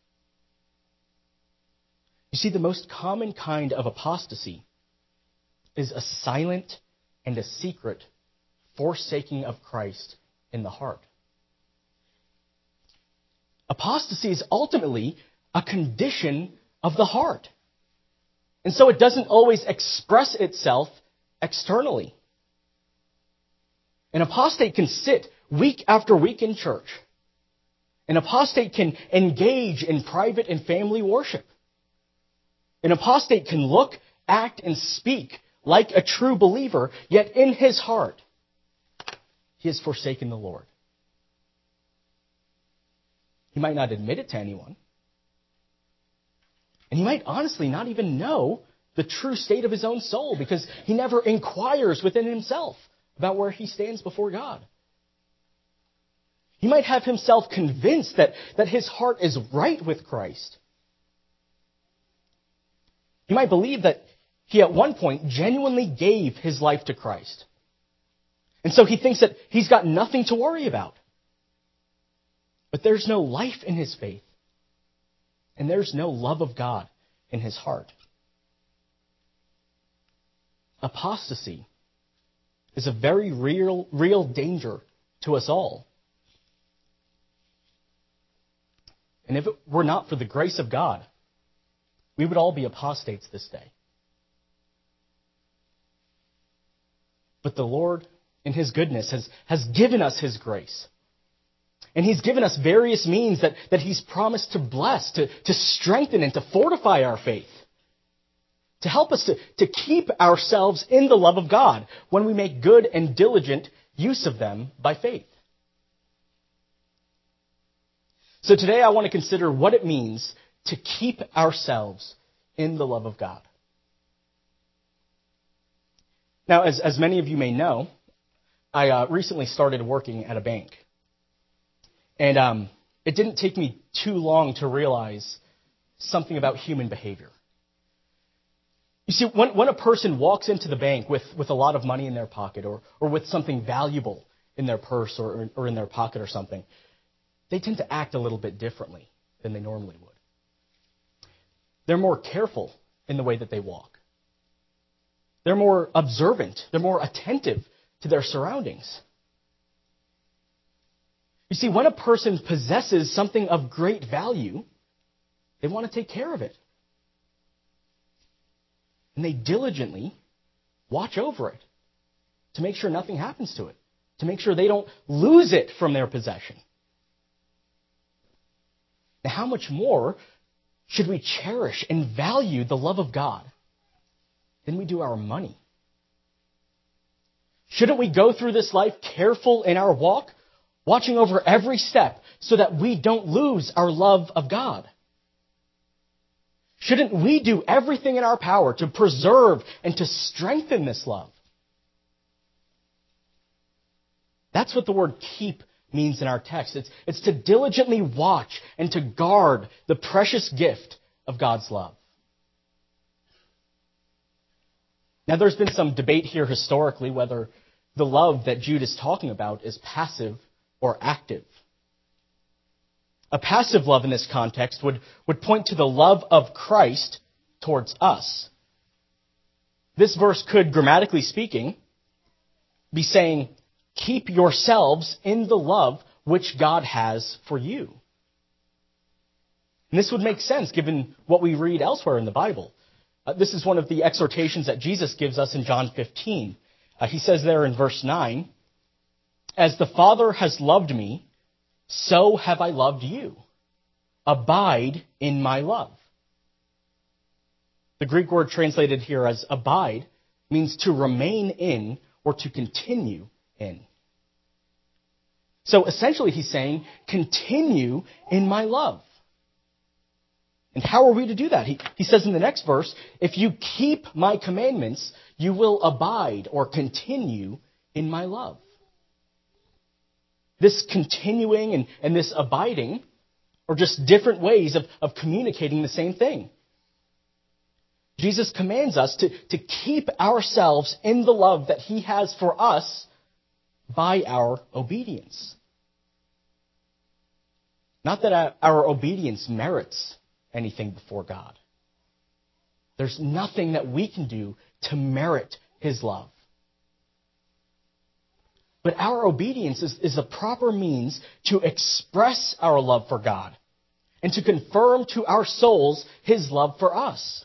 You 2.33 2.39
see, 2.39 2.51
the 2.51 2.59
most 2.59 2.89
common 2.89 3.33
kind 3.33 3.73
of 3.73 3.87
apostasy 3.87 4.65
is 5.75 5.93
a 5.93 6.01
silent 6.01 6.81
and 7.25 7.37
a 7.39 7.43
secret 7.43 8.05
forsaking 8.77 9.45
of 9.45 9.63
Christ 9.63 10.17
in 10.53 10.63
the 10.63 10.71
heart. 10.71 11.01
Apostasy 13.69 14.31
is 14.31 14.45
ultimately 14.51 15.17
a 15.55 15.63
condition 15.63 16.53
of 16.83 16.97
the 16.97 17.05
heart. 17.05 17.49
And 18.65 18.73
so 18.73 18.89
it 18.89 18.99
doesn't 18.99 19.29
always 19.29 19.65
express 19.67 20.35
itself 20.35 20.89
externally. 21.41 22.15
An 24.13 24.23
apostate 24.23 24.75
can 24.75 24.87
sit 24.87 25.27
week 25.51 25.85
after 25.89 26.17
week 26.17 26.43
in 26.43 26.55
church 26.55 26.87
an 28.09 28.17
apostate 28.17 28.73
can 28.73 28.97
engage 29.13 29.83
in 29.83 30.05
private 30.05 30.47
and 30.49 30.65
family 30.65 31.03
worship. 31.03 31.45
An 32.83 32.93
apostate 32.93 33.47
can 33.47 33.67
look, 33.67 33.93
act, 34.29 34.61
and 34.63 34.77
speak 34.77 35.41
like 35.65 35.91
a 35.91 36.03
true 36.03 36.37
believer, 36.37 36.91
yet 37.09 37.37
in 37.37 37.53
his 37.53 37.81
heart, 37.81 38.23
he 39.59 39.69
has 39.69 39.81
forsaken 39.81 40.31
the 40.31 40.37
Lord. 40.37 40.65
He 43.51 43.61
might 43.61 43.75
not 43.75 43.91
admit 43.91 44.19
it 44.19 44.29
to 44.31 44.37
anyone. 44.37 44.77
And 46.91 46.99
he 46.99 47.05
might 47.05 47.23
honestly 47.27 47.69
not 47.69 47.89
even 47.89 48.19
know 48.19 48.63
the 48.95 49.03
true 49.03 49.35
state 49.35 49.65
of 49.65 49.71
his 49.71 49.85
own 49.85 50.01
soul 50.01 50.37
because 50.39 50.67
he 50.85 50.95
never 50.95 51.21
inquires 51.21 52.03
within 52.05 52.27
himself 52.27 52.77
about 53.19 53.37
where 53.37 53.51
he 53.51 53.67
stands 53.67 54.03
before 54.03 54.31
God. 54.31 54.65
He 56.59 56.69
might 56.69 56.85
have 56.85 57.05
himself 57.05 57.45
convinced 57.53 58.17
that, 58.17 58.33
that 58.57 58.69
his 58.69 58.89
heart 58.89 59.19
is 59.21 59.39
right 59.53 59.85
with 59.85 60.07
Christ. 60.07 60.57
He 63.29 63.35
might 63.35 63.49
believe 63.49 63.83
that 63.83 64.03
he 64.47 64.63
at 64.63 64.73
one 64.73 64.95
point 64.95 65.29
genuinely 65.29 65.87
gave 65.87 66.37
his 66.37 66.63
life 66.63 66.85
to 66.85 66.95
Christ. 66.95 67.45
And 68.65 68.73
so 68.73 68.85
he 68.85 68.97
thinks 68.97 69.21
that 69.21 69.33
he's 69.49 69.69
got 69.69 69.87
nothing 69.87 70.25
to 70.27 70.35
worry 70.35 70.67
about. 70.67 70.95
But 72.71 72.83
there's 72.83 73.07
no 73.09 73.23
life 73.23 73.63
in 73.67 73.75
his 73.75 73.95
faith. 73.95 74.23
And 75.57 75.69
there's 75.69 75.95
no 75.95 76.11
love 76.11 76.41
of 76.41 76.57
God 76.57 76.89
in 77.31 77.41
his 77.41 77.57
heart. 77.57 77.91
Apostasy 80.83 81.67
is 82.77 82.87
a 82.87 82.93
very 82.93 83.33
real, 83.33 83.89
real 83.91 84.25
danger 84.25 84.81
to 85.23 85.37
us 85.37 85.49
all. 85.49 85.87
And 89.29 89.37
if 89.37 89.47
it 89.47 89.55
were 89.67 89.85
not 89.85 90.09
for 90.09 90.17
the 90.17 90.25
grace 90.25 90.59
of 90.59 90.71
God, 90.71 91.05
we 92.17 92.27
would 92.27 92.37
all 92.37 92.53
be 92.53 92.65
apostates 92.65 93.27
this 93.33 93.49
day. 93.49 93.73
But 97.43 97.57
the 97.57 97.65
Lord, 97.65 98.07
in 98.45 98.53
His 98.53 98.71
goodness, 98.71 99.11
has, 99.11 99.29
has 99.47 99.65
given 99.67 100.03
us 100.03 100.19
His 100.19 100.37
grace. 100.37 100.87
And 101.95 102.05
He's 102.05 102.21
given 102.21 102.45
us 102.45 102.59
various 102.63 103.07
means 103.07 103.43
that, 103.43 103.55
that 103.71 103.81
He's 103.81 104.01
promised 104.01 104.53
to 104.53 104.59
bless, 104.59 105.13
to, 105.13 105.29
to 105.45 105.55
strengthen, 105.55 106.23
and 106.23 106.35
to 106.35 106.45
fortify 106.53 107.03
our 107.03 107.19
faith. 107.19 107.47
To 108.83 108.89
help 108.89 109.13
us 109.13 109.25
to, 109.25 109.37
to 109.59 109.73
keep 109.73 110.11
ourselves 110.21 110.85
in 110.89 111.09
the 111.09 111.17
love 111.17 111.39
of 111.39 111.51
God 111.51 111.87
when 112.11 112.27
we 112.27 112.35
make 112.35 112.63
good 112.63 112.87
and 112.87 113.17
diligent 113.17 113.69
use 113.97 114.27
of 114.27 114.39
them 114.39 114.71
by 114.81 114.95
faith. 114.95 115.27
So 118.47 118.55
today 118.55 118.81
I 118.81 118.91
want 118.91 119.07
to 119.07 119.11
consider 119.11 119.51
what 119.51 119.75
it 119.75 119.85
means 119.85 120.33
to 120.67 120.77
keep 120.77 121.21
ourselves 121.37 122.15
in 122.57 122.79
the 122.79 122.87
love 122.87 123.05
of 123.05 123.19
God. 123.19 123.43
Now, 126.47 126.63
as, 126.63 126.79
as 126.79 126.97
many 126.97 127.19
of 127.19 127.27
you 127.27 127.37
may 127.37 127.53
know, 127.53 127.89
I 128.73 128.91
uh, 128.91 129.07
recently 129.11 129.47
started 129.47 129.83
working 129.83 130.27
at 130.27 130.37
a 130.37 130.41
bank. 130.41 130.71
And 132.21 132.39
um, 132.39 132.71
it 133.05 133.17
didn't 133.17 133.35
take 133.35 133.57
me 133.57 133.83
too 134.05 134.15
long 134.15 134.55
to 134.61 134.69
realize 134.69 135.39
something 135.99 136.37
about 136.37 136.55
human 136.55 136.89
behavior. 136.89 137.31
You 139.09 139.13
see, 139.13 139.27
when, 139.35 139.57
when 139.57 139.67
a 139.67 139.75
person 139.75 140.21
walks 140.21 140.49
into 140.49 140.69
the 140.69 140.77
bank 140.77 141.09
with, 141.09 141.25
with 141.37 141.51
a 141.51 141.55
lot 141.55 141.75
of 141.75 141.85
money 141.85 142.07
in 142.07 142.15
their 142.15 142.27
pocket 142.27 142.65
or, 142.65 142.83
or 143.01 143.09
with 143.09 143.27
something 143.27 143.67
valuable 143.67 144.25
in 144.57 144.67
their 144.67 144.79
purse 144.79 145.17
or, 145.19 145.51
or 145.57 145.67
in 145.67 145.75
their 145.75 145.87
pocket 145.87 146.23
or 146.23 146.29
something, 146.29 146.63
they 147.51 147.61
tend 147.61 147.79
to 147.79 147.93
act 147.93 148.15
a 148.15 148.19
little 148.19 148.39
bit 148.39 148.59
differently 148.59 149.09
than 149.43 149.53
they 149.53 149.61
normally 149.61 149.97
would. 150.01 150.11
They're 151.87 151.97
more 151.97 152.19
careful 152.19 152.73
in 153.09 153.17
the 153.17 153.23
way 153.23 153.37
that 153.37 153.51
they 153.51 153.61
walk. 153.61 153.99
They're 155.45 155.57
more 155.57 155.91
observant. 155.95 156.59
They're 156.71 156.81
more 156.81 157.01
attentive 157.03 157.65
to 158.01 158.09
their 158.09 158.23
surroundings. 158.23 159.01
You 161.49 161.55
see, 161.55 161.69
when 161.69 161.87
a 161.87 161.93
person 161.93 162.41
possesses 162.45 163.15
something 163.15 163.49
of 163.49 163.71
great 163.71 164.05
value, 164.11 164.65
They 165.61 165.69
want 165.69 165.91
to 165.91 165.93
take 165.93 166.09
care 166.09 166.35
of 166.35 166.43
it. 166.43 166.57
And 169.15 169.25
they 169.25 169.33
diligently 169.33 170.15
watch 170.91 171.19
over 171.19 171.51
it 171.51 171.63
to 172.55 172.63
make 172.63 172.77
sure 172.77 172.91
nothing 172.91 173.17
happens 173.17 173.55
to 173.57 173.67
it, 173.67 173.77
to 174.19 174.27
make 174.27 174.41
sure 174.41 174.55
they 174.55 174.69
don't 174.69 174.87
lose 175.09 175.53
it 175.53 175.71
from 175.79 175.93
their 175.93 176.07
possession. 176.07 176.57
Now, 179.27 179.33
how 179.33 179.47
much 179.47 179.71
more 179.73 180.15
should 180.87 181.09
we 181.09 181.19
cherish 181.19 181.85
and 181.91 182.15
value 182.17 182.63
the 182.63 182.77
love 182.77 183.01
of 183.01 183.13
God 183.13 183.43
than 184.65 184.79
we 184.79 184.85
do 184.85 185.01
our 185.01 185.17
money? 185.17 185.59
Shouldn't 187.71 187.99
we 187.99 188.09
go 188.09 188.33
through 188.33 188.53
this 188.53 188.73
life 188.73 188.95
careful 189.17 189.65
in 189.65 189.77
our 189.77 189.93
walk, 189.93 190.29
watching 190.85 191.19
over 191.19 191.43
every 191.45 191.77
step 191.77 192.23
so 192.39 192.57
that 192.57 192.77
we 192.77 193.01
don't 193.01 193.27
lose 193.27 193.73
our 193.75 193.91
love 193.91 194.31
of 194.37 194.49
God? 194.49 194.89
Shouldn't 196.79 197.13
we 197.13 197.43
do 197.43 197.65
everything 197.67 198.15
in 198.15 198.23
our 198.23 198.39
power 198.39 198.75
to 198.75 198.87
preserve 198.87 199.63
and 199.83 199.97
to 199.97 200.07
strengthen 200.07 200.85
this 200.85 201.05
love? 201.05 201.33
That's 204.55 204.73
what 204.73 204.87
the 204.87 204.93
word 204.93 205.15
keep 205.19 205.65
means 205.97 206.23
in 206.23 206.29
our 206.29 206.39
text. 206.39 206.77
It's, 206.77 206.91
it's 207.07 207.21
to 207.23 207.33
diligently 207.33 208.03
watch 208.03 208.61
and 208.79 208.91
to 208.93 209.01
guard 209.01 209.69
the 209.89 209.97
precious 209.97 210.53
gift 210.57 210.97
of 211.27 211.41
God's 211.41 211.71
love. 211.71 211.97
Now, 215.27 215.37
there's 215.37 215.57
been 215.57 215.73
some 215.73 215.95
debate 215.95 216.25
here 216.25 216.47
historically 216.47 217.11
whether 217.11 217.49
the 217.97 218.07
love 218.07 218.45
that 218.45 218.61
Jude 218.61 218.83
is 218.83 218.97
talking 219.01 219.31
about 219.31 219.65
is 219.65 219.79
passive 219.79 220.37
or 220.81 220.99
active. 221.01 221.45
A 223.33 223.39
passive 223.39 223.87
love 223.87 224.05
in 224.05 224.11
this 224.11 224.29
context 224.31 224.85
would, 224.85 225.01
would 225.27 225.43
point 225.43 225.67
to 225.67 225.75
the 225.75 225.87
love 225.87 226.23
of 226.31 226.55
Christ 226.55 227.19
towards 227.65 227.95
us. 228.01 228.49
This 229.97 230.15
verse 230.15 230.45
could, 230.49 230.73
grammatically 230.73 231.23
speaking, 231.23 231.77
be 232.93 233.03
saying, 233.03 233.49
keep 233.97 234.29
yourselves 234.29 235.17
in 235.25 235.49
the 235.49 235.57
love 235.57 236.01
which 236.25 236.57
God 236.59 236.85
has 236.85 237.39
for 237.49 237.59
you. 237.59 237.93
And 239.91 239.99
this 239.99 240.13
would 240.13 240.21
make 240.21 240.41
sense 240.41 240.73
given 240.73 241.15
what 241.27 241.43
we 241.43 241.55
read 241.55 241.81
elsewhere 241.81 242.19
in 242.19 242.25
the 242.25 242.31
Bible. 242.31 242.73
Uh, 243.27 243.33
this 243.33 243.55
is 243.55 243.65
one 243.65 243.79
of 243.79 243.89
the 243.89 244.05
exhortations 244.05 244.67
that 244.67 244.79
Jesus 244.79 245.15
gives 245.15 245.39
us 245.39 245.55
in 245.55 245.65
John 245.65 245.91
15. 245.95 246.57
Uh, 247.01 247.07
he 247.07 247.19
says 247.19 247.43
there 247.43 247.65
in 247.65 247.77
verse 247.77 248.03
9, 248.05 248.49
As 249.57 249.79
the 249.79 249.87
Father 249.87 250.33
has 250.33 250.61
loved 250.61 250.91
me, 250.91 251.27
so 251.89 252.37
have 252.37 252.61
I 252.61 252.71
loved 252.71 253.03
you. 253.03 253.37
Abide 254.27 255.05
in 255.21 255.43
my 255.43 255.61
love. 255.61 255.93
The 258.01 258.07
Greek 258.07 258.31
word 258.31 258.49
translated 258.49 259.01
here 259.01 259.27
as 259.27 259.45
abide 259.49 260.07
means 260.51 260.77
to 260.79 260.93
remain 260.93 261.51
in 261.51 261.99
or 262.25 262.35
to 262.35 262.51
continue 262.51 263.29
in. 263.59 263.86
So 265.67 265.85
essentially, 265.85 266.31
he's 266.31 266.51
saying, 266.51 266.87
continue 267.09 268.05
in 268.31 268.49
my 268.49 268.65
love. 268.65 269.03
And 270.75 270.85
how 270.85 271.09
are 271.09 271.13
we 271.13 271.27
to 271.27 271.35
do 271.35 271.49
that? 271.49 271.67
He, 271.67 271.81
he 271.97 272.05
says 272.05 272.25
in 272.25 272.33
the 272.33 272.39
next 272.39 272.65
verse, 272.65 272.95
if 273.21 273.37
you 273.37 273.51
keep 273.53 274.07
my 274.15 274.37
commandments, 274.37 275.13
you 275.37 275.53
will 275.53 275.83
abide 275.83 276.49
or 276.53 276.67
continue 276.67 277.59
in 277.95 278.09
my 278.09 278.27
love. 278.27 278.59
This 280.61 280.87
continuing 280.91 281.75
and, 281.75 281.87
and 282.01 282.15
this 282.15 282.33
abiding 282.37 283.03
are 283.69 283.75
just 283.75 284.07
different 284.07 284.41
ways 284.41 284.77
of, 284.77 284.85
of 285.03 285.15
communicating 285.15 285.83
the 285.83 285.89
same 285.89 286.15
thing. 286.15 286.51
Jesus 288.19 288.53
commands 288.57 288.97
us 288.97 289.17
to, 289.17 289.31
to 289.49 289.59
keep 289.59 290.09
ourselves 290.21 290.97
in 291.03 291.25
the 291.25 291.33
love 291.33 291.69
that 291.69 291.79
he 291.79 292.03
has 292.03 292.35
for 292.39 292.61
us 292.61 293.07
by 293.95 294.23
our 294.27 294.59
obedience. 294.75 295.55
Not 298.05 298.23
that 298.23 298.57
our 298.63 298.87
obedience 298.87 299.49
merits 299.49 300.15
anything 300.55 300.93
before 300.93 301.25
God. 301.25 301.59
There's 302.99 303.19
nothing 303.21 303.73
that 303.73 303.89
we 303.89 304.09
can 304.09 304.29
do 304.29 304.57
to 304.85 304.97
merit 304.97 305.57
His 305.81 306.03
love. 306.03 306.31
But 308.83 308.95
our 308.99 309.27
obedience 309.27 309.83
is, 309.83 309.99
is 310.01 310.17
a 310.17 310.23
proper 310.23 310.71
means 310.71 311.21
to 311.47 311.59
express 311.59 312.55
our 312.61 312.81
love 312.81 313.09
for 313.09 313.19
God 313.19 313.57
and 314.23 314.33
to 314.35 314.43
confirm 314.43 315.05
to 315.15 315.27
our 315.27 315.45
souls 315.45 316.07
His 316.23 316.51
love 316.51 316.79
for 316.79 316.97
us 316.97 317.45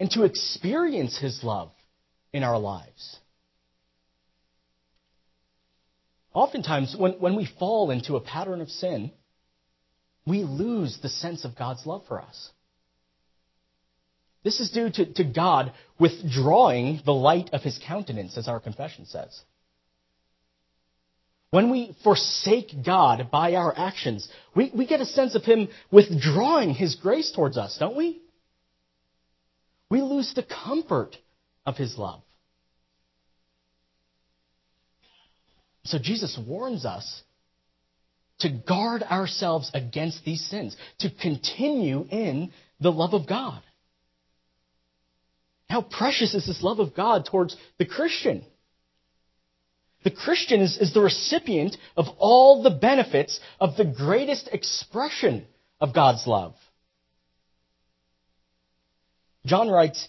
and 0.00 0.10
to 0.10 0.24
experience 0.24 1.16
His 1.16 1.44
love 1.44 1.70
in 2.32 2.42
our 2.42 2.58
lives. 2.58 3.18
Oftentimes, 6.36 6.94
when, 6.94 7.12
when 7.12 7.34
we 7.34 7.48
fall 7.58 7.90
into 7.90 8.16
a 8.16 8.20
pattern 8.20 8.60
of 8.60 8.68
sin, 8.68 9.10
we 10.26 10.44
lose 10.44 10.98
the 11.00 11.08
sense 11.08 11.46
of 11.46 11.56
God's 11.56 11.86
love 11.86 12.02
for 12.06 12.20
us. 12.20 12.50
This 14.44 14.60
is 14.60 14.70
due 14.70 14.90
to, 14.90 15.14
to 15.14 15.24
God 15.24 15.72
withdrawing 15.98 17.00
the 17.06 17.14
light 17.14 17.48
of 17.54 17.62
his 17.62 17.80
countenance, 17.82 18.36
as 18.36 18.48
our 18.48 18.60
confession 18.60 19.06
says. 19.06 19.40
When 21.52 21.70
we 21.70 21.96
forsake 22.04 22.84
God 22.84 23.30
by 23.32 23.54
our 23.54 23.72
actions, 23.74 24.28
we, 24.54 24.70
we 24.74 24.86
get 24.86 25.00
a 25.00 25.06
sense 25.06 25.34
of 25.34 25.42
him 25.42 25.68
withdrawing 25.90 26.74
his 26.74 26.96
grace 26.96 27.32
towards 27.34 27.56
us, 27.56 27.78
don't 27.80 27.96
we? 27.96 28.20
We 29.88 30.02
lose 30.02 30.34
the 30.34 30.42
comfort 30.42 31.16
of 31.64 31.78
his 31.78 31.96
love. 31.96 32.20
So 35.86 35.98
Jesus 35.98 36.38
warns 36.46 36.84
us 36.84 37.22
to 38.40 38.50
guard 38.50 39.02
ourselves 39.02 39.70
against 39.72 40.24
these 40.24 40.44
sins, 40.44 40.76
to 41.00 41.10
continue 41.10 42.06
in 42.10 42.52
the 42.80 42.92
love 42.92 43.14
of 43.14 43.26
God. 43.26 43.62
How 45.68 45.82
precious 45.82 46.34
is 46.34 46.46
this 46.46 46.62
love 46.62 46.78
of 46.78 46.94
God 46.94 47.26
towards 47.26 47.56
the 47.78 47.86
Christian? 47.86 48.44
The 50.04 50.10
Christian 50.10 50.60
is, 50.60 50.76
is 50.78 50.94
the 50.94 51.00
recipient 51.00 51.76
of 51.96 52.06
all 52.18 52.62
the 52.62 52.70
benefits 52.70 53.40
of 53.58 53.76
the 53.76 53.84
greatest 53.84 54.48
expression 54.52 55.46
of 55.80 55.94
God's 55.94 56.26
love. 56.26 56.54
John 59.44 59.68
writes, 59.68 60.06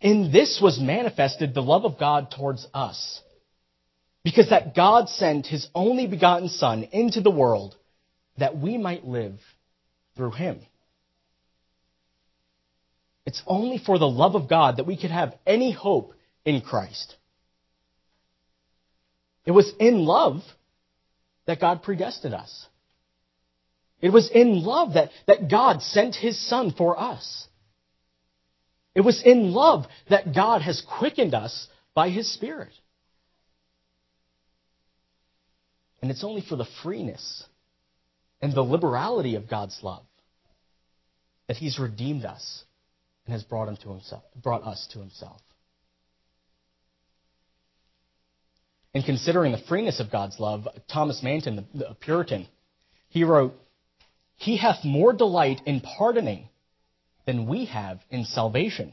In 0.00 0.30
this 0.30 0.60
was 0.62 0.78
manifested 0.78 1.54
the 1.54 1.62
love 1.62 1.84
of 1.84 1.98
God 1.98 2.30
towards 2.30 2.66
us 2.72 3.20
because 4.26 4.50
that 4.50 4.74
God 4.74 5.08
sent 5.08 5.46
his 5.46 5.68
only 5.72 6.08
begotten 6.08 6.48
Son 6.48 6.82
into 6.90 7.20
the 7.20 7.30
world 7.30 7.76
that 8.38 8.58
we 8.58 8.76
might 8.76 9.06
live 9.06 9.38
through 10.16 10.32
him. 10.32 10.58
It's 13.24 13.40
only 13.46 13.78
for 13.78 14.00
the 14.00 14.08
love 14.08 14.34
of 14.34 14.48
God 14.48 14.78
that 14.78 14.86
we 14.86 14.96
could 14.96 15.12
have 15.12 15.36
any 15.46 15.70
hope 15.70 16.12
in 16.44 16.60
Christ. 16.60 17.14
It 19.44 19.52
was 19.52 19.72
in 19.78 20.04
love 20.04 20.40
that 21.46 21.60
God 21.60 21.84
predestined 21.84 22.34
us. 22.34 22.66
It 24.00 24.10
was 24.10 24.28
in 24.28 24.64
love 24.64 24.94
that, 24.94 25.10
that 25.28 25.48
God 25.48 25.82
sent 25.82 26.16
his 26.16 26.36
Son 26.48 26.74
for 26.76 26.98
us. 26.98 27.46
It 28.92 29.02
was 29.02 29.22
in 29.24 29.52
love 29.52 29.84
that 30.10 30.34
God 30.34 30.62
has 30.62 30.82
quickened 30.98 31.32
us 31.32 31.68
by 31.94 32.10
his 32.10 32.34
Spirit. 32.34 32.72
And 36.02 36.10
it's 36.10 36.24
only 36.24 36.42
for 36.42 36.56
the 36.56 36.66
freeness 36.82 37.44
and 38.40 38.52
the 38.52 38.62
liberality 38.62 39.34
of 39.34 39.48
God's 39.48 39.78
love 39.82 40.04
that 41.48 41.56
He's 41.56 41.78
redeemed 41.78 42.24
us 42.24 42.64
and 43.24 43.32
has 43.32 43.42
brought, 43.42 43.68
him 43.68 43.76
to 43.78 43.90
himself, 43.90 44.22
brought 44.40 44.64
us 44.64 44.86
to 44.92 44.98
Himself. 45.00 45.40
In 48.94 49.02
considering 49.02 49.52
the 49.52 49.62
freeness 49.68 50.00
of 50.00 50.10
God's 50.10 50.40
love, 50.40 50.66
Thomas 50.90 51.22
Manton, 51.22 51.56
the, 51.56 51.78
the 51.78 51.96
Puritan, 52.00 52.46
he 53.08 53.24
wrote, 53.24 53.54
He 54.36 54.56
hath 54.56 54.84
more 54.84 55.12
delight 55.12 55.60
in 55.66 55.80
pardoning 55.80 56.48
than 57.26 57.46
we 57.46 57.66
have 57.66 58.00
in 58.10 58.24
salvation. 58.24 58.92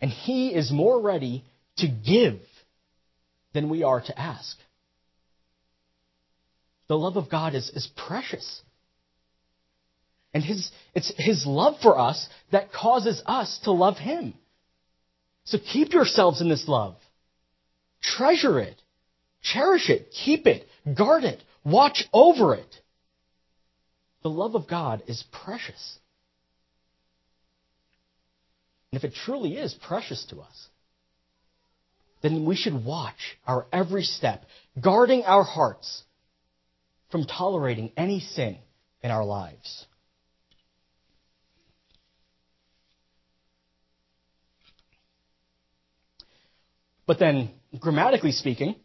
And 0.00 0.10
He 0.10 0.54
is 0.54 0.70
more 0.70 1.00
ready 1.00 1.44
to 1.78 1.88
give 1.88 2.40
than 3.52 3.68
we 3.68 3.82
are 3.82 4.00
to 4.00 4.18
ask. 4.18 4.56
The 6.88 6.96
love 6.96 7.16
of 7.16 7.30
God 7.30 7.54
is, 7.54 7.68
is 7.70 7.88
precious. 7.96 8.62
And 10.34 10.42
his, 10.42 10.70
it's 10.94 11.12
His 11.16 11.46
love 11.46 11.80
for 11.80 11.98
us 11.98 12.28
that 12.50 12.72
causes 12.72 13.22
us 13.26 13.60
to 13.64 13.72
love 13.72 13.96
Him. 13.96 14.34
So 15.44 15.58
keep 15.58 15.92
yourselves 15.92 16.40
in 16.40 16.48
this 16.48 16.68
love. 16.68 16.96
Treasure 18.02 18.60
it. 18.60 18.80
Cherish 19.42 19.88
it. 19.88 20.10
Keep 20.10 20.46
it. 20.46 20.66
Guard 20.96 21.24
it. 21.24 21.42
Watch 21.64 22.04
over 22.12 22.54
it. 22.54 22.74
The 24.22 24.30
love 24.30 24.54
of 24.54 24.68
God 24.68 25.02
is 25.06 25.24
precious. 25.32 25.98
and 28.90 29.02
if 29.02 29.04
it 29.04 29.14
truly 29.14 29.56
is 29.56 29.74
precious 29.74 30.24
to 30.30 30.40
us, 30.40 30.68
then 32.22 32.44
we 32.44 32.56
should 32.56 32.84
watch 32.84 33.38
our 33.46 33.66
every 33.72 34.02
step, 34.02 34.44
guarding 34.80 35.22
our 35.24 35.44
hearts 35.44 36.02
from 37.10 37.24
tolerating 37.24 37.92
any 37.96 38.20
sin 38.20 38.58
in 39.02 39.10
our 39.10 39.24
lives. 39.24 39.86
But 47.06 47.18
then, 47.18 47.50
grammatically 47.80 48.32
speaking, 48.32 48.76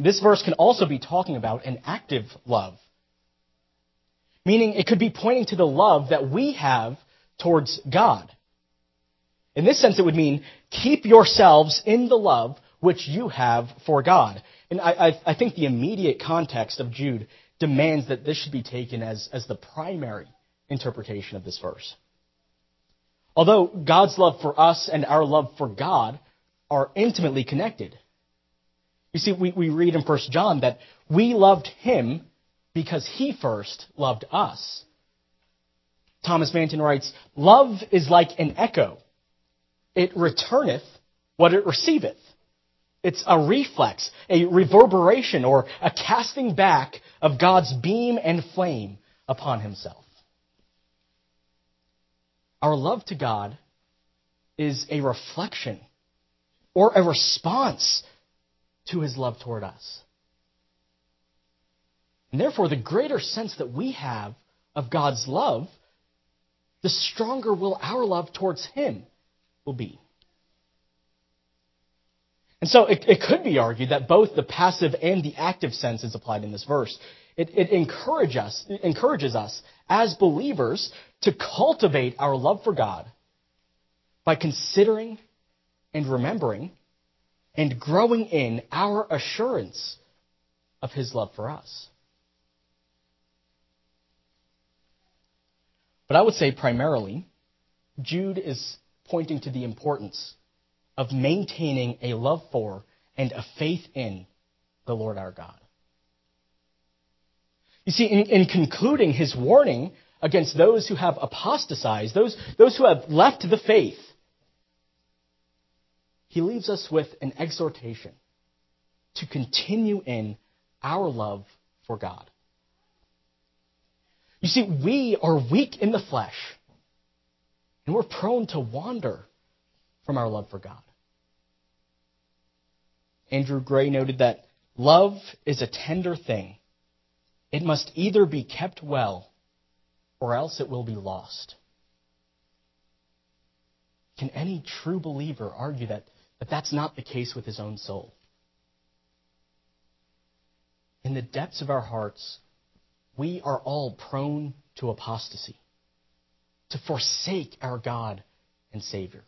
this 0.00 0.20
verse 0.20 0.42
can 0.42 0.54
also 0.54 0.86
be 0.86 1.00
talking 1.00 1.36
about 1.36 1.66
an 1.66 1.80
active 1.84 2.24
love. 2.46 2.74
Meaning 4.46 4.74
it 4.74 4.86
could 4.86 5.00
be 5.00 5.10
pointing 5.10 5.46
to 5.46 5.56
the 5.56 5.66
love 5.66 6.10
that 6.10 6.30
we 6.30 6.52
have 6.54 6.98
towards 7.40 7.80
God. 7.92 8.30
In 9.54 9.64
this 9.64 9.80
sense, 9.80 9.98
it 9.98 10.04
would 10.04 10.14
mean 10.14 10.44
keep 10.70 11.04
yourselves 11.04 11.82
in 11.84 12.08
the 12.08 12.16
love 12.16 12.56
which 12.82 13.06
you 13.06 13.28
have 13.28 13.68
for 13.86 14.02
God. 14.02 14.42
And 14.68 14.80
I, 14.80 14.90
I, 14.90 15.20
I 15.26 15.34
think 15.34 15.54
the 15.54 15.66
immediate 15.66 16.20
context 16.20 16.80
of 16.80 16.90
Jude 16.90 17.28
demands 17.60 18.08
that 18.08 18.24
this 18.24 18.36
should 18.36 18.50
be 18.50 18.64
taken 18.64 19.02
as, 19.02 19.28
as 19.32 19.46
the 19.46 19.54
primary 19.54 20.26
interpretation 20.68 21.36
of 21.36 21.44
this 21.44 21.60
verse. 21.62 21.94
Although 23.36 23.66
God's 23.66 24.18
love 24.18 24.40
for 24.42 24.58
us 24.60 24.90
and 24.92 25.06
our 25.06 25.24
love 25.24 25.52
for 25.58 25.68
God 25.68 26.18
are 26.68 26.90
intimately 26.96 27.44
connected. 27.44 27.96
You 29.12 29.20
see, 29.20 29.32
we, 29.32 29.52
we 29.56 29.68
read 29.68 29.94
in 29.94 30.02
1 30.02 30.18
John 30.30 30.62
that 30.62 30.78
we 31.08 31.34
loved 31.34 31.68
him 31.82 32.22
because 32.74 33.08
he 33.16 33.32
first 33.40 33.86
loved 33.96 34.24
us. 34.32 34.84
Thomas 36.26 36.52
Manton 36.52 36.82
writes, 36.82 37.12
Love 37.36 37.76
is 37.92 38.10
like 38.10 38.40
an 38.40 38.54
echo. 38.56 38.98
It 39.94 40.16
returneth 40.16 40.82
what 41.36 41.54
it 41.54 41.64
receiveth. 41.64 42.16
It's 43.02 43.24
a 43.26 43.38
reflex, 43.38 44.10
a 44.28 44.44
reverberation, 44.44 45.44
or 45.44 45.66
a 45.80 45.90
casting 45.90 46.54
back 46.54 46.94
of 47.20 47.40
God's 47.40 47.72
beam 47.72 48.18
and 48.22 48.44
flame 48.54 48.98
upon 49.26 49.60
himself. 49.60 50.04
Our 52.60 52.76
love 52.76 53.04
to 53.06 53.16
God 53.16 53.58
is 54.56 54.86
a 54.88 55.00
reflection 55.00 55.80
or 56.74 56.92
a 56.94 57.02
response 57.02 58.04
to 58.86 59.00
his 59.00 59.16
love 59.16 59.38
toward 59.42 59.64
us. 59.64 60.00
And 62.30 62.40
therefore, 62.40 62.68
the 62.68 62.76
greater 62.76 63.18
sense 63.18 63.56
that 63.56 63.72
we 63.72 63.92
have 63.92 64.34
of 64.74 64.90
God's 64.90 65.26
love, 65.26 65.68
the 66.82 66.88
stronger 66.88 67.52
will 67.52 67.78
our 67.80 68.04
love 68.04 68.32
towards 68.32 68.64
him 68.74 69.02
will 69.64 69.74
be. 69.74 70.00
And 72.62 72.70
so 72.70 72.86
it, 72.86 73.04
it, 73.08 73.20
could 73.20 73.42
be 73.42 73.58
argued 73.58 73.88
that 73.88 74.06
both 74.06 74.36
the 74.36 74.44
passive 74.44 74.94
and 75.02 75.20
the 75.24 75.34
active 75.34 75.74
sense 75.74 76.04
is 76.04 76.14
applied 76.14 76.44
in 76.44 76.52
this 76.52 76.62
verse. 76.62 76.96
It, 77.36 77.50
it 77.58 77.70
encourage 77.70 78.36
us, 78.36 78.64
it 78.68 78.82
encourages 78.82 79.34
us 79.34 79.60
as 79.88 80.14
believers 80.14 80.92
to 81.22 81.34
cultivate 81.34 82.14
our 82.20 82.36
love 82.36 82.62
for 82.62 82.72
God 82.72 83.06
by 84.24 84.36
considering 84.36 85.18
and 85.92 86.06
remembering 86.06 86.70
and 87.56 87.80
growing 87.80 88.26
in 88.26 88.62
our 88.70 89.08
assurance 89.10 89.96
of 90.80 90.92
His 90.92 91.12
love 91.16 91.32
for 91.34 91.50
us. 91.50 91.88
But 96.06 96.14
I 96.16 96.22
would 96.22 96.34
say 96.34 96.52
primarily, 96.52 97.26
Jude 98.00 98.38
is 98.38 98.76
pointing 99.06 99.40
to 99.40 99.50
the 99.50 99.64
importance 99.64 100.34
of 100.96 101.12
maintaining 101.12 101.98
a 102.02 102.14
love 102.14 102.42
for 102.50 102.84
and 103.16 103.32
a 103.32 103.44
faith 103.58 103.84
in 103.94 104.26
the 104.86 104.94
Lord 104.94 105.18
our 105.18 105.32
God. 105.32 105.58
You 107.84 107.92
see, 107.92 108.06
in, 108.06 108.26
in, 108.26 108.46
concluding 108.46 109.12
his 109.12 109.34
warning 109.36 109.92
against 110.20 110.56
those 110.56 110.86
who 110.86 110.94
have 110.94 111.18
apostatized, 111.20 112.14
those, 112.14 112.36
those 112.56 112.76
who 112.76 112.86
have 112.86 113.08
left 113.08 113.42
the 113.42 113.58
faith, 113.58 113.98
he 116.28 116.40
leaves 116.40 116.68
us 116.68 116.88
with 116.90 117.08
an 117.20 117.32
exhortation 117.38 118.12
to 119.16 119.26
continue 119.26 120.00
in 120.06 120.36
our 120.82 121.08
love 121.08 121.44
for 121.86 121.96
God. 121.96 122.30
You 124.40 124.48
see, 124.48 124.80
we 124.84 125.18
are 125.20 125.38
weak 125.50 125.80
in 125.82 125.92
the 125.92 126.00
flesh, 126.00 126.34
and 127.86 127.94
we're 127.94 128.02
prone 128.02 128.46
to 128.48 128.60
wander 128.60 129.26
from 130.06 130.18
our 130.18 130.28
love 130.28 130.48
for 130.50 130.58
God. 130.58 130.82
Andrew 133.30 133.60
Gray 133.60 133.88
noted 133.90 134.18
that 134.18 134.44
love 134.76 135.14
is 135.46 135.62
a 135.62 135.66
tender 135.66 136.16
thing. 136.16 136.56
It 137.50 137.62
must 137.62 137.90
either 137.94 138.26
be 138.26 138.44
kept 138.44 138.82
well 138.82 139.30
or 140.20 140.34
else 140.34 140.60
it 140.60 140.68
will 140.68 140.84
be 140.84 140.94
lost. 140.94 141.54
Can 144.18 144.30
any 144.30 144.62
true 144.82 145.00
believer 145.00 145.50
argue 145.50 145.86
that, 145.88 146.04
that 146.38 146.50
that's 146.50 146.72
not 146.72 146.94
the 146.94 147.02
case 147.02 147.34
with 147.34 147.44
his 147.44 147.58
own 147.58 147.78
soul? 147.78 148.14
In 151.04 151.14
the 151.14 151.22
depths 151.22 151.60
of 151.60 151.70
our 151.70 151.80
hearts, 151.80 152.38
we 153.16 153.40
are 153.44 153.58
all 153.58 153.98
prone 154.10 154.54
to 154.76 154.90
apostasy, 154.90 155.56
to 156.70 156.78
forsake 156.86 157.56
our 157.60 157.78
God 157.78 158.22
and 158.72 158.82
Savior. 158.82 159.24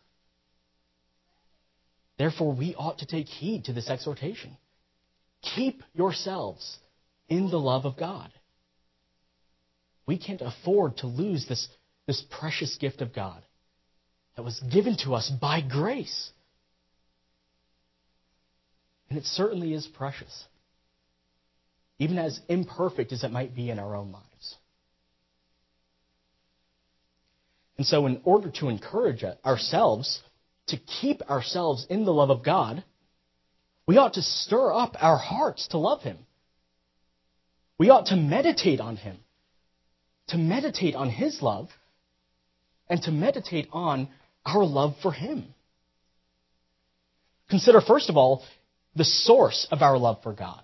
Therefore, 2.19 2.55
we 2.55 2.75
ought 2.75 2.99
to 2.99 3.07
take 3.07 3.27
heed 3.27 3.65
to 3.65 3.73
this 3.73 3.91
exhortation. 3.91 4.57
Keep 5.57 5.83
yourselves 5.95 6.79
in 7.29 7.51
the 7.51 7.59
love 7.59 7.85
of 7.85 7.97
God. 7.97 8.31
We 10.07 10.19
can't 10.19 10.43
afford 10.43 10.99
to 10.99 11.07
lose 11.07 11.47
this, 11.49 11.69
this 12.07 12.23
precious 12.31 12.77
gift 12.77 13.01
of 13.01 13.15
God 13.15 13.43
that 14.37 14.43
was 14.43 14.61
given 14.61 14.97
to 15.05 15.15
us 15.15 15.31
by 15.41 15.61
grace. 15.61 16.31
And 19.09 19.19
it 19.19 19.25
certainly 19.25 19.73
is 19.73 19.87
precious, 19.87 20.45
even 21.99 22.19
as 22.19 22.41
imperfect 22.49 23.13
as 23.13 23.25
it 23.25 23.31
might 23.31 23.55
be 23.55 23.71
in 23.71 23.79
our 23.79 23.95
own 23.97 24.13
lives. 24.13 24.57
And 27.77 27.87
so, 27.87 28.07
in 28.07 28.21
order 28.25 28.51
to 28.61 28.69
encourage 28.69 29.25
ourselves 29.45 30.21
to 30.69 30.79
keep 30.79 31.23
ourselves 31.31 31.87
in 31.89 32.05
the 32.05 32.13
love 32.13 32.31
of 32.31 32.45
God, 32.45 32.85
we 33.87 33.99
ought 33.99 34.15
to 34.15 34.23
stir 34.23 34.73
up 34.73 34.97
our 35.01 35.19
hearts 35.19 35.69
to 35.69 35.79
love 35.79 36.03
Him. 36.03 36.19
We 37.79 37.91
ought 37.91 38.07
to 38.07 38.17
meditate 38.17 38.81
on 38.81 38.97
Him, 38.97 39.19
to 40.29 40.39
meditate 40.39 40.95
on 40.95 41.11
His 41.11 41.43
love, 41.43 41.69
and 42.89 43.03
to 43.03 43.11
meditate 43.11 43.69
on 43.73 44.09
our 44.45 44.65
love 44.65 44.95
for 45.03 45.13
Him. 45.13 45.55
Consider, 47.51 47.81
first 47.81 48.09
of 48.09 48.17
all, 48.17 48.43
the 48.97 49.05
source 49.05 49.67
of 49.71 49.83
our 49.83 49.99
love 49.99 50.23
for 50.23 50.33
God. 50.33 50.63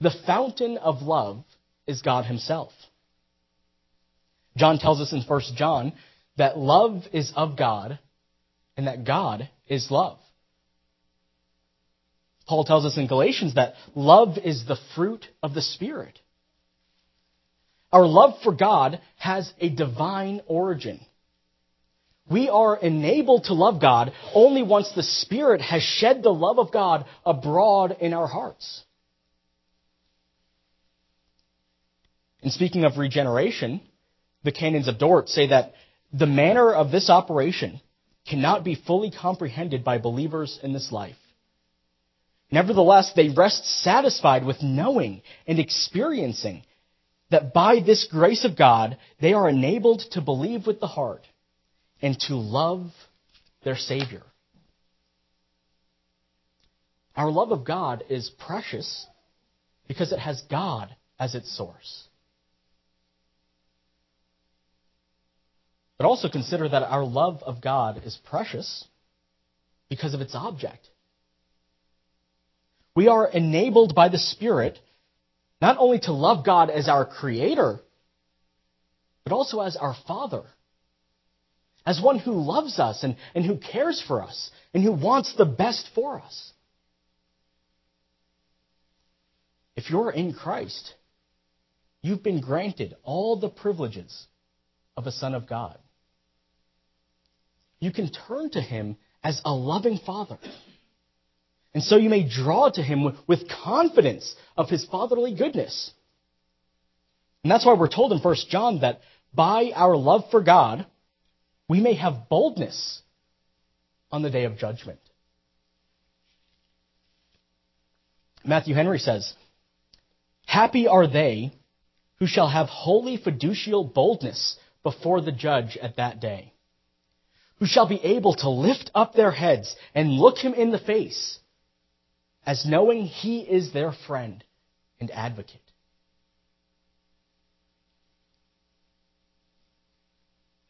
The 0.00 0.14
fountain 0.26 0.78
of 0.78 1.02
love 1.02 1.44
is 1.86 2.02
God 2.02 2.24
Himself. 2.24 2.72
John 4.56 4.78
tells 4.78 5.00
us 5.00 5.12
in 5.12 5.22
1 5.22 5.40
John 5.56 5.92
that 6.36 6.58
love 6.58 7.02
is 7.12 7.32
of 7.36 7.56
God 7.56 7.98
and 8.76 8.86
that 8.86 9.04
God 9.04 9.48
is 9.66 9.90
love. 9.90 10.18
Paul 12.46 12.64
tells 12.64 12.84
us 12.84 12.98
in 12.98 13.06
Galatians 13.06 13.54
that 13.54 13.74
love 13.94 14.36
is 14.36 14.66
the 14.66 14.78
fruit 14.94 15.24
of 15.42 15.54
the 15.54 15.62
Spirit. 15.62 16.18
Our 17.92 18.06
love 18.06 18.34
for 18.42 18.52
God 18.52 19.00
has 19.16 19.50
a 19.60 19.68
divine 19.68 20.40
origin. 20.46 21.00
We 22.28 22.48
are 22.48 22.76
enabled 22.76 23.44
to 23.44 23.54
love 23.54 23.80
God 23.80 24.12
only 24.34 24.62
once 24.62 24.90
the 24.94 25.02
Spirit 25.02 25.60
has 25.60 25.82
shed 25.82 26.22
the 26.22 26.32
love 26.32 26.58
of 26.58 26.72
God 26.72 27.06
abroad 27.24 27.96
in 28.00 28.12
our 28.12 28.26
hearts. 28.26 28.82
And 32.42 32.52
speaking 32.52 32.84
of 32.84 32.98
regeneration, 32.98 33.80
the 34.42 34.52
canons 34.52 34.88
of 34.88 34.98
Dort 34.98 35.28
say 35.28 35.48
that 35.48 35.72
the 36.16 36.26
manner 36.26 36.72
of 36.72 36.92
this 36.92 37.10
operation 37.10 37.80
cannot 38.28 38.64
be 38.64 38.76
fully 38.76 39.10
comprehended 39.10 39.82
by 39.84 39.98
believers 39.98 40.60
in 40.62 40.72
this 40.72 40.92
life. 40.92 41.16
Nevertheless, 42.50 43.12
they 43.16 43.30
rest 43.30 43.82
satisfied 43.82 44.46
with 44.46 44.62
knowing 44.62 45.22
and 45.46 45.58
experiencing 45.58 46.62
that 47.30 47.52
by 47.52 47.80
this 47.84 48.06
grace 48.08 48.44
of 48.44 48.56
God, 48.56 48.96
they 49.20 49.32
are 49.32 49.48
enabled 49.48 50.04
to 50.12 50.20
believe 50.20 50.66
with 50.66 50.78
the 50.78 50.86
heart 50.86 51.26
and 52.00 52.18
to 52.20 52.36
love 52.36 52.92
their 53.64 53.76
Savior. 53.76 54.22
Our 57.16 57.30
love 57.30 57.50
of 57.50 57.64
God 57.64 58.04
is 58.08 58.30
precious 58.38 59.06
because 59.88 60.12
it 60.12 60.18
has 60.18 60.42
God 60.48 60.94
as 61.18 61.34
its 61.34 61.56
source. 61.56 62.08
But 66.04 66.10
also 66.10 66.28
consider 66.28 66.68
that 66.68 66.82
our 66.82 67.02
love 67.02 67.42
of 67.44 67.62
God 67.62 68.02
is 68.04 68.18
precious 68.28 68.84
because 69.88 70.12
of 70.12 70.20
its 70.20 70.34
object. 70.34 70.86
We 72.94 73.08
are 73.08 73.26
enabled 73.26 73.94
by 73.94 74.10
the 74.10 74.18
Spirit 74.18 74.78
not 75.62 75.78
only 75.78 76.00
to 76.00 76.12
love 76.12 76.44
God 76.44 76.68
as 76.68 76.90
our 76.90 77.06
Creator, 77.06 77.80
but 79.24 79.32
also 79.32 79.60
as 79.60 79.76
our 79.76 79.96
Father. 80.06 80.42
As 81.86 82.02
one 82.02 82.18
who 82.18 82.32
loves 82.32 82.78
us 82.78 83.02
and, 83.02 83.16
and 83.34 83.42
who 83.42 83.56
cares 83.56 84.04
for 84.06 84.22
us 84.22 84.50
and 84.74 84.82
who 84.82 84.92
wants 84.92 85.34
the 85.38 85.46
best 85.46 85.88
for 85.94 86.20
us. 86.20 86.52
If 89.74 89.88
you're 89.88 90.10
in 90.10 90.34
Christ, 90.34 90.92
you've 92.02 92.22
been 92.22 92.42
granted 92.42 92.94
all 93.04 93.40
the 93.40 93.48
privileges 93.48 94.26
of 94.98 95.06
a 95.06 95.10
son 95.10 95.34
of 95.34 95.48
God. 95.48 95.78
You 97.84 97.92
can 97.92 98.10
turn 98.10 98.48
to 98.52 98.62
him 98.62 98.96
as 99.22 99.42
a 99.44 99.52
loving 99.52 99.98
father. 99.98 100.38
And 101.74 101.82
so 101.82 101.98
you 101.98 102.08
may 102.08 102.26
draw 102.26 102.70
to 102.70 102.82
him 102.82 103.18
with 103.26 103.46
confidence 103.46 104.34
of 104.56 104.70
his 104.70 104.86
fatherly 104.86 105.34
goodness. 105.34 105.92
And 107.42 107.50
that's 107.50 107.66
why 107.66 107.74
we're 107.74 107.88
told 107.88 108.12
in 108.12 108.20
1 108.20 108.36
John 108.48 108.80
that 108.80 109.02
by 109.34 109.70
our 109.74 109.94
love 109.96 110.30
for 110.30 110.42
God, 110.42 110.86
we 111.68 111.78
may 111.78 111.92
have 111.92 112.30
boldness 112.30 113.02
on 114.10 114.22
the 114.22 114.30
day 114.30 114.44
of 114.44 114.56
judgment. 114.56 115.00
Matthew 118.46 118.74
Henry 118.74 118.98
says, 118.98 119.34
Happy 120.46 120.88
are 120.88 121.06
they 121.06 121.52
who 122.18 122.26
shall 122.26 122.48
have 122.48 122.68
holy 122.68 123.18
fiducial 123.18 123.92
boldness 123.92 124.56
before 124.82 125.20
the 125.20 125.32
judge 125.32 125.76
at 125.76 125.96
that 125.96 126.20
day, 126.20 126.53
who 127.64 127.68
shall 127.68 127.88
be 127.88 128.04
able 128.04 128.34
to 128.34 128.50
lift 128.50 128.90
up 128.94 129.14
their 129.14 129.30
heads 129.30 129.74
and 129.94 130.10
look 130.10 130.36
him 130.36 130.52
in 130.52 130.70
the 130.70 130.78
face, 130.78 131.38
as 132.44 132.66
knowing 132.66 133.06
he 133.06 133.40
is 133.40 133.72
their 133.72 133.90
friend 134.06 134.44
and 135.00 135.10
advocate. 135.10 135.62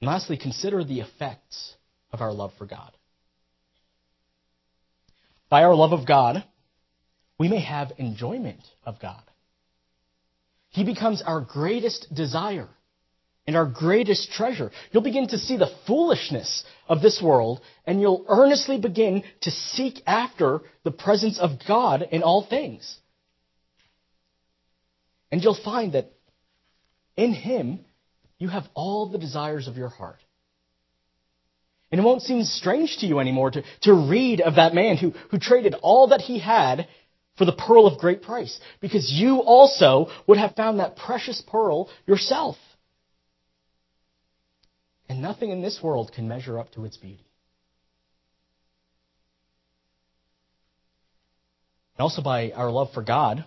And 0.00 0.06
lastly, 0.08 0.36
consider 0.36 0.84
the 0.84 1.00
effects 1.00 1.74
of 2.12 2.20
our 2.20 2.32
love 2.32 2.52
for 2.58 2.66
God. 2.66 2.92
By 5.48 5.64
our 5.64 5.74
love 5.74 5.92
of 5.92 6.06
God, 6.06 6.44
we 7.38 7.48
may 7.48 7.58
have 7.60 7.90
enjoyment 7.98 8.62
of 8.84 9.00
God. 9.00 9.24
He 10.68 10.84
becomes 10.84 11.22
our 11.22 11.40
greatest 11.40 12.14
desire 12.14 12.68
and 13.46 13.56
our 13.56 13.66
greatest 13.66 14.32
treasure. 14.32 14.70
You'll 14.90 15.02
begin 15.02 15.28
to 15.28 15.38
see 15.38 15.56
the 15.56 15.70
foolishness 15.86 16.64
of 16.88 17.02
this 17.02 17.20
world, 17.22 17.60
and 17.86 18.00
you'll 18.00 18.24
earnestly 18.28 18.78
begin 18.78 19.22
to 19.42 19.50
seek 19.50 20.00
after 20.06 20.60
the 20.82 20.90
presence 20.90 21.38
of 21.38 21.58
God 21.66 22.06
in 22.10 22.22
all 22.22 22.46
things. 22.48 22.98
And 25.30 25.42
you'll 25.42 25.58
find 25.62 25.92
that 25.92 26.12
in 27.16 27.32
Him, 27.32 27.80
you 28.38 28.48
have 28.48 28.64
all 28.74 29.08
the 29.08 29.18
desires 29.18 29.68
of 29.68 29.76
your 29.76 29.88
heart. 29.88 30.18
And 31.90 32.00
it 32.00 32.04
won't 32.04 32.22
seem 32.22 32.42
strange 32.42 32.96
to 32.98 33.06
you 33.06 33.20
anymore 33.20 33.52
to, 33.52 33.62
to 33.82 33.94
read 33.94 34.40
of 34.40 34.56
that 34.56 34.74
man 34.74 34.96
who, 34.96 35.12
who 35.30 35.38
traded 35.38 35.74
all 35.80 36.08
that 36.08 36.20
he 36.20 36.38
had 36.40 36.88
for 37.36 37.44
the 37.44 37.52
pearl 37.52 37.86
of 37.86 37.98
great 37.98 38.22
price, 38.22 38.58
because 38.80 39.12
you 39.12 39.42
also 39.42 40.08
would 40.26 40.38
have 40.38 40.54
found 40.54 40.78
that 40.78 40.96
precious 40.96 41.42
pearl 41.46 41.88
yourself. 42.06 42.56
And 45.14 45.22
nothing 45.22 45.50
in 45.50 45.62
this 45.62 45.80
world 45.80 46.10
can 46.12 46.26
measure 46.26 46.58
up 46.58 46.72
to 46.72 46.84
its 46.84 46.96
beauty. 46.96 47.24
And 51.96 52.02
also 52.02 52.20
by 52.20 52.50
our 52.50 52.68
love 52.68 52.88
for 52.92 53.02
God, 53.02 53.44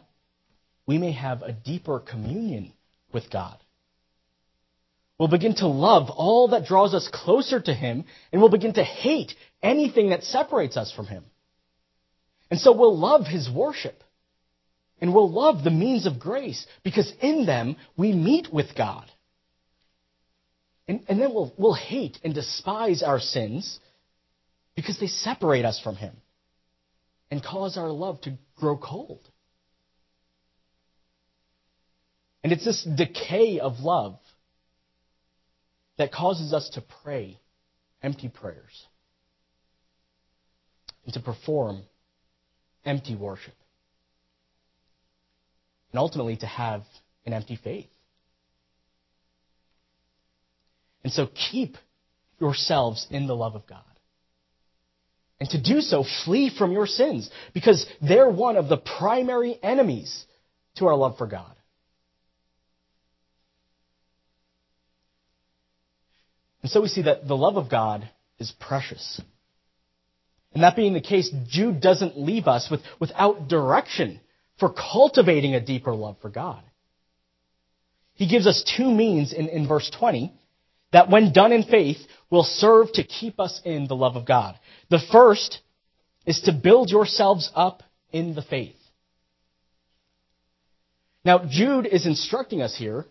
we 0.86 0.98
may 0.98 1.12
have 1.12 1.42
a 1.42 1.52
deeper 1.52 2.00
communion 2.00 2.72
with 3.12 3.30
God. 3.30 3.58
We'll 5.20 5.28
begin 5.28 5.56
to 5.56 5.68
love 5.68 6.10
all 6.10 6.48
that 6.50 6.68
draws 6.68 6.94
us 6.94 7.10
closer 7.12 7.60
to 7.60 7.74
Him, 7.74 8.06
and 8.32 8.42
we'll 8.42 8.50
begin 8.50 8.76
to 8.76 8.84
hate 8.86 9.34
anything 9.62 10.12
that 10.12 10.24
separates 10.24 10.78
us 10.78 10.94
from 10.94 11.08
Him. 11.08 11.26
And 12.50 12.62
so 12.62 12.72
we'll 12.72 12.98
love 12.98 13.28
his 13.28 13.50
worship. 13.50 14.06
And 15.02 15.14
we'll 15.14 15.30
love 15.30 15.66
the 15.66 15.70
means 15.70 16.06
of 16.06 16.18
grace 16.18 16.66
because 16.86 17.12
in 17.20 17.46
them 17.46 17.76
we 17.98 18.14
meet 18.14 18.54
with 18.54 18.68
God. 18.74 19.12
And, 20.88 21.04
and 21.08 21.20
then 21.20 21.34
we'll, 21.34 21.54
we'll 21.58 21.74
hate 21.74 22.18
and 22.24 22.34
despise 22.34 23.04
our 23.04 23.20
sins 23.20 23.80
because 24.76 25.00
they 25.00 25.08
separate 25.08 25.66
us 25.66 25.80
from 25.84 25.96
him 25.96 26.16
and 27.30 27.44
cause 27.44 27.78
our 27.78 27.90
love 27.90 28.22
to 28.22 28.38
grow 28.56 28.78
cold. 28.78 29.28
And 32.44 32.54
it's 32.54 32.64
this 32.64 32.88
decay 32.96 33.60
of 33.60 33.80
love 33.80 34.18
that 35.98 36.14
causes 36.14 36.54
us 36.54 36.70
to 36.76 36.84
pray 37.04 37.40
empty 38.02 38.30
prayers 38.30 38.86
and 41.04 41.14
to 41.16 41.20
perform 41.20 41.82
empty 42.86 43.16
worship. 43.16 43.56
And 45.92 46.00
ultimately, 46.00 46.38
to 46.38 46.46
have 46.46 46.84
an 47.26 47.34
empty 47.34 47.60
faith. 47.62 47.88
And 51.08 51.14
so 51.14 51.30
keep 51.52 51.78
yourselves 52.38 53.08
in 53.10 53.28
the 53.28 53.34
love 53.34 53.56
of 53.56 53.66
God. 53.66 53.80
And 55.40 55.50
to 55.52 55.62
do 55.62 55.80
so, 55.80 56.04
flee 56.26 56.50
from 56.50 56.74
your 56.74 56.86
sins, 56.86 57.30
because 57.54 57.86
they're 58.02 58.30
one 58.30 58.58
of 58.58 58.68
the 58.68 58.76
primary 58.76 59.58
enemies 59.64 60.26
to 60.76 60.88
our 60.88 60.98
love 60.98 61.18
for 61.18 61.26
God. 61.26 61.56
And 66.62 66.70
so 66.70 66.82
we 66.82 66.90
see 66.90 67.04
that 67.04 67.26
the 67.26 67.38
love 67.38 67.56
of 67.56 67.72
God 67.72 68.10
is 68.38 68.52
precious. 68.60 69.22
And 70.52 70.64
that 70.64 70.76
being 70.76 70.92
the 70.92 71.00
case, 71.00 71.34
Jude 71.48 71.80
doesn't 71.80 72.20
leave 72.20 72.48
us 72.48 72.68
with, 72.70 72.82
without 73.00 73.48
direction 73.48 74.20
for 74.60 74.74
cultivating 74.74 75.56
a 75.56 75.66
deeper 75.66 75.96
love 75.96 76.18
for 76.22 76.30
God. 76.30 76.62
He 78.16 78.28
gives 78.28 78.46
us 78.46 78.70
two 78.76 78.92
means 78.92 79.32
in, 79.32 79.48
in 79.48 79.70
verse 79.70 79.90
20 79.98 80.34
that 80.92 81.10
when 81.10 81.34
done 81.34 81.52
in 81.52 81.64
faith 81.64 81.98
will 82.30 82.44
serve 82.44 82.92
to 82.94 83.04
keep 83.04 83.40
us 83.40 83.62
in 83.66 83.88
the 83.88 83.96
love 83.96 84.16
of 84.16 84.26
God. 84.26 84.58
The 84.90 85.02
first 85.12 85.60
is 86.26 86.42
to 86.42 86.52
build 86.52 86.90
yourselves 86.90 87.52
up 87.56 87.84
in 88.12 88.36
the 88.36 88.42
faith. 88.42 88.76
Now, 91.24 91.46
Jude 91.50 91.86
is 91.86 92.06
instructing 92.06 92.62
us 92.62 92.76
here 92.76 93.06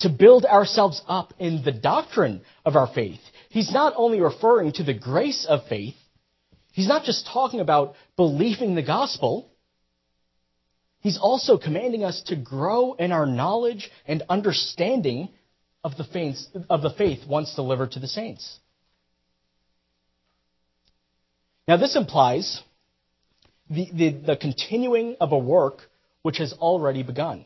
to 0.00 0.08
build 0.08 0.44
ourselves 0.44 1.02
up 1.08 1.34
in 1.38 1.64
the 1.64 1.72
doctrine 1.72 2.42
of 2.64 2.76
our 2.76 2.86
faith. 2.92 3.20
He's 3.48 3.72
not 3.72 3.94
only 3.96 4.20
referring 4.20 4.72
to 4.72 4.84
the 4.84 4.94
grace 4.94 5.44
of 5.48 5.66
faith, 5.68 5.96
He's 6.78 6.86
not 6.86 7.02
just 7.02 7.26
talking 7.26 7.58
about 7.58 7.96
believing 8.14 8.76
the 8.76 8.84
gospel. 8.84 9.50
He's 11.00 11.18
also 11.18 11.58
commanding 11.58 12.04
us 12.04 12.22
to 12.26 12.36
grow 12.36 12.92
in 12.92 13.10
our 13.10 13.26
knowledge 13.26 13.90
and 14.06 14.22
understanding 14.28 15.30
of 15.84 15.96
the 15.96 16.04
faith, 16.04 16.38
of 16.68 16.82
the 16.82 16.90
faith 16.90 17.20
once 17.26 17.54
delivered 17.54 17.92
to 17.92 18.00
the 18.00 18.08
saints. 18.08 18.58
Now, 21.66 21.76
this 21.76 21.96
implies 21.96 22.62
the, 23.68 23.88
the, 23.92 24.10
the 24.10 24.36
continuing 24.36 25.16
of 25.20 25.32
a 25.32 25.38
work 25.38 25.82
which 26.22 26.38
has 26.38 26.52
already 26.54 27.02
begun. 27.02 27.44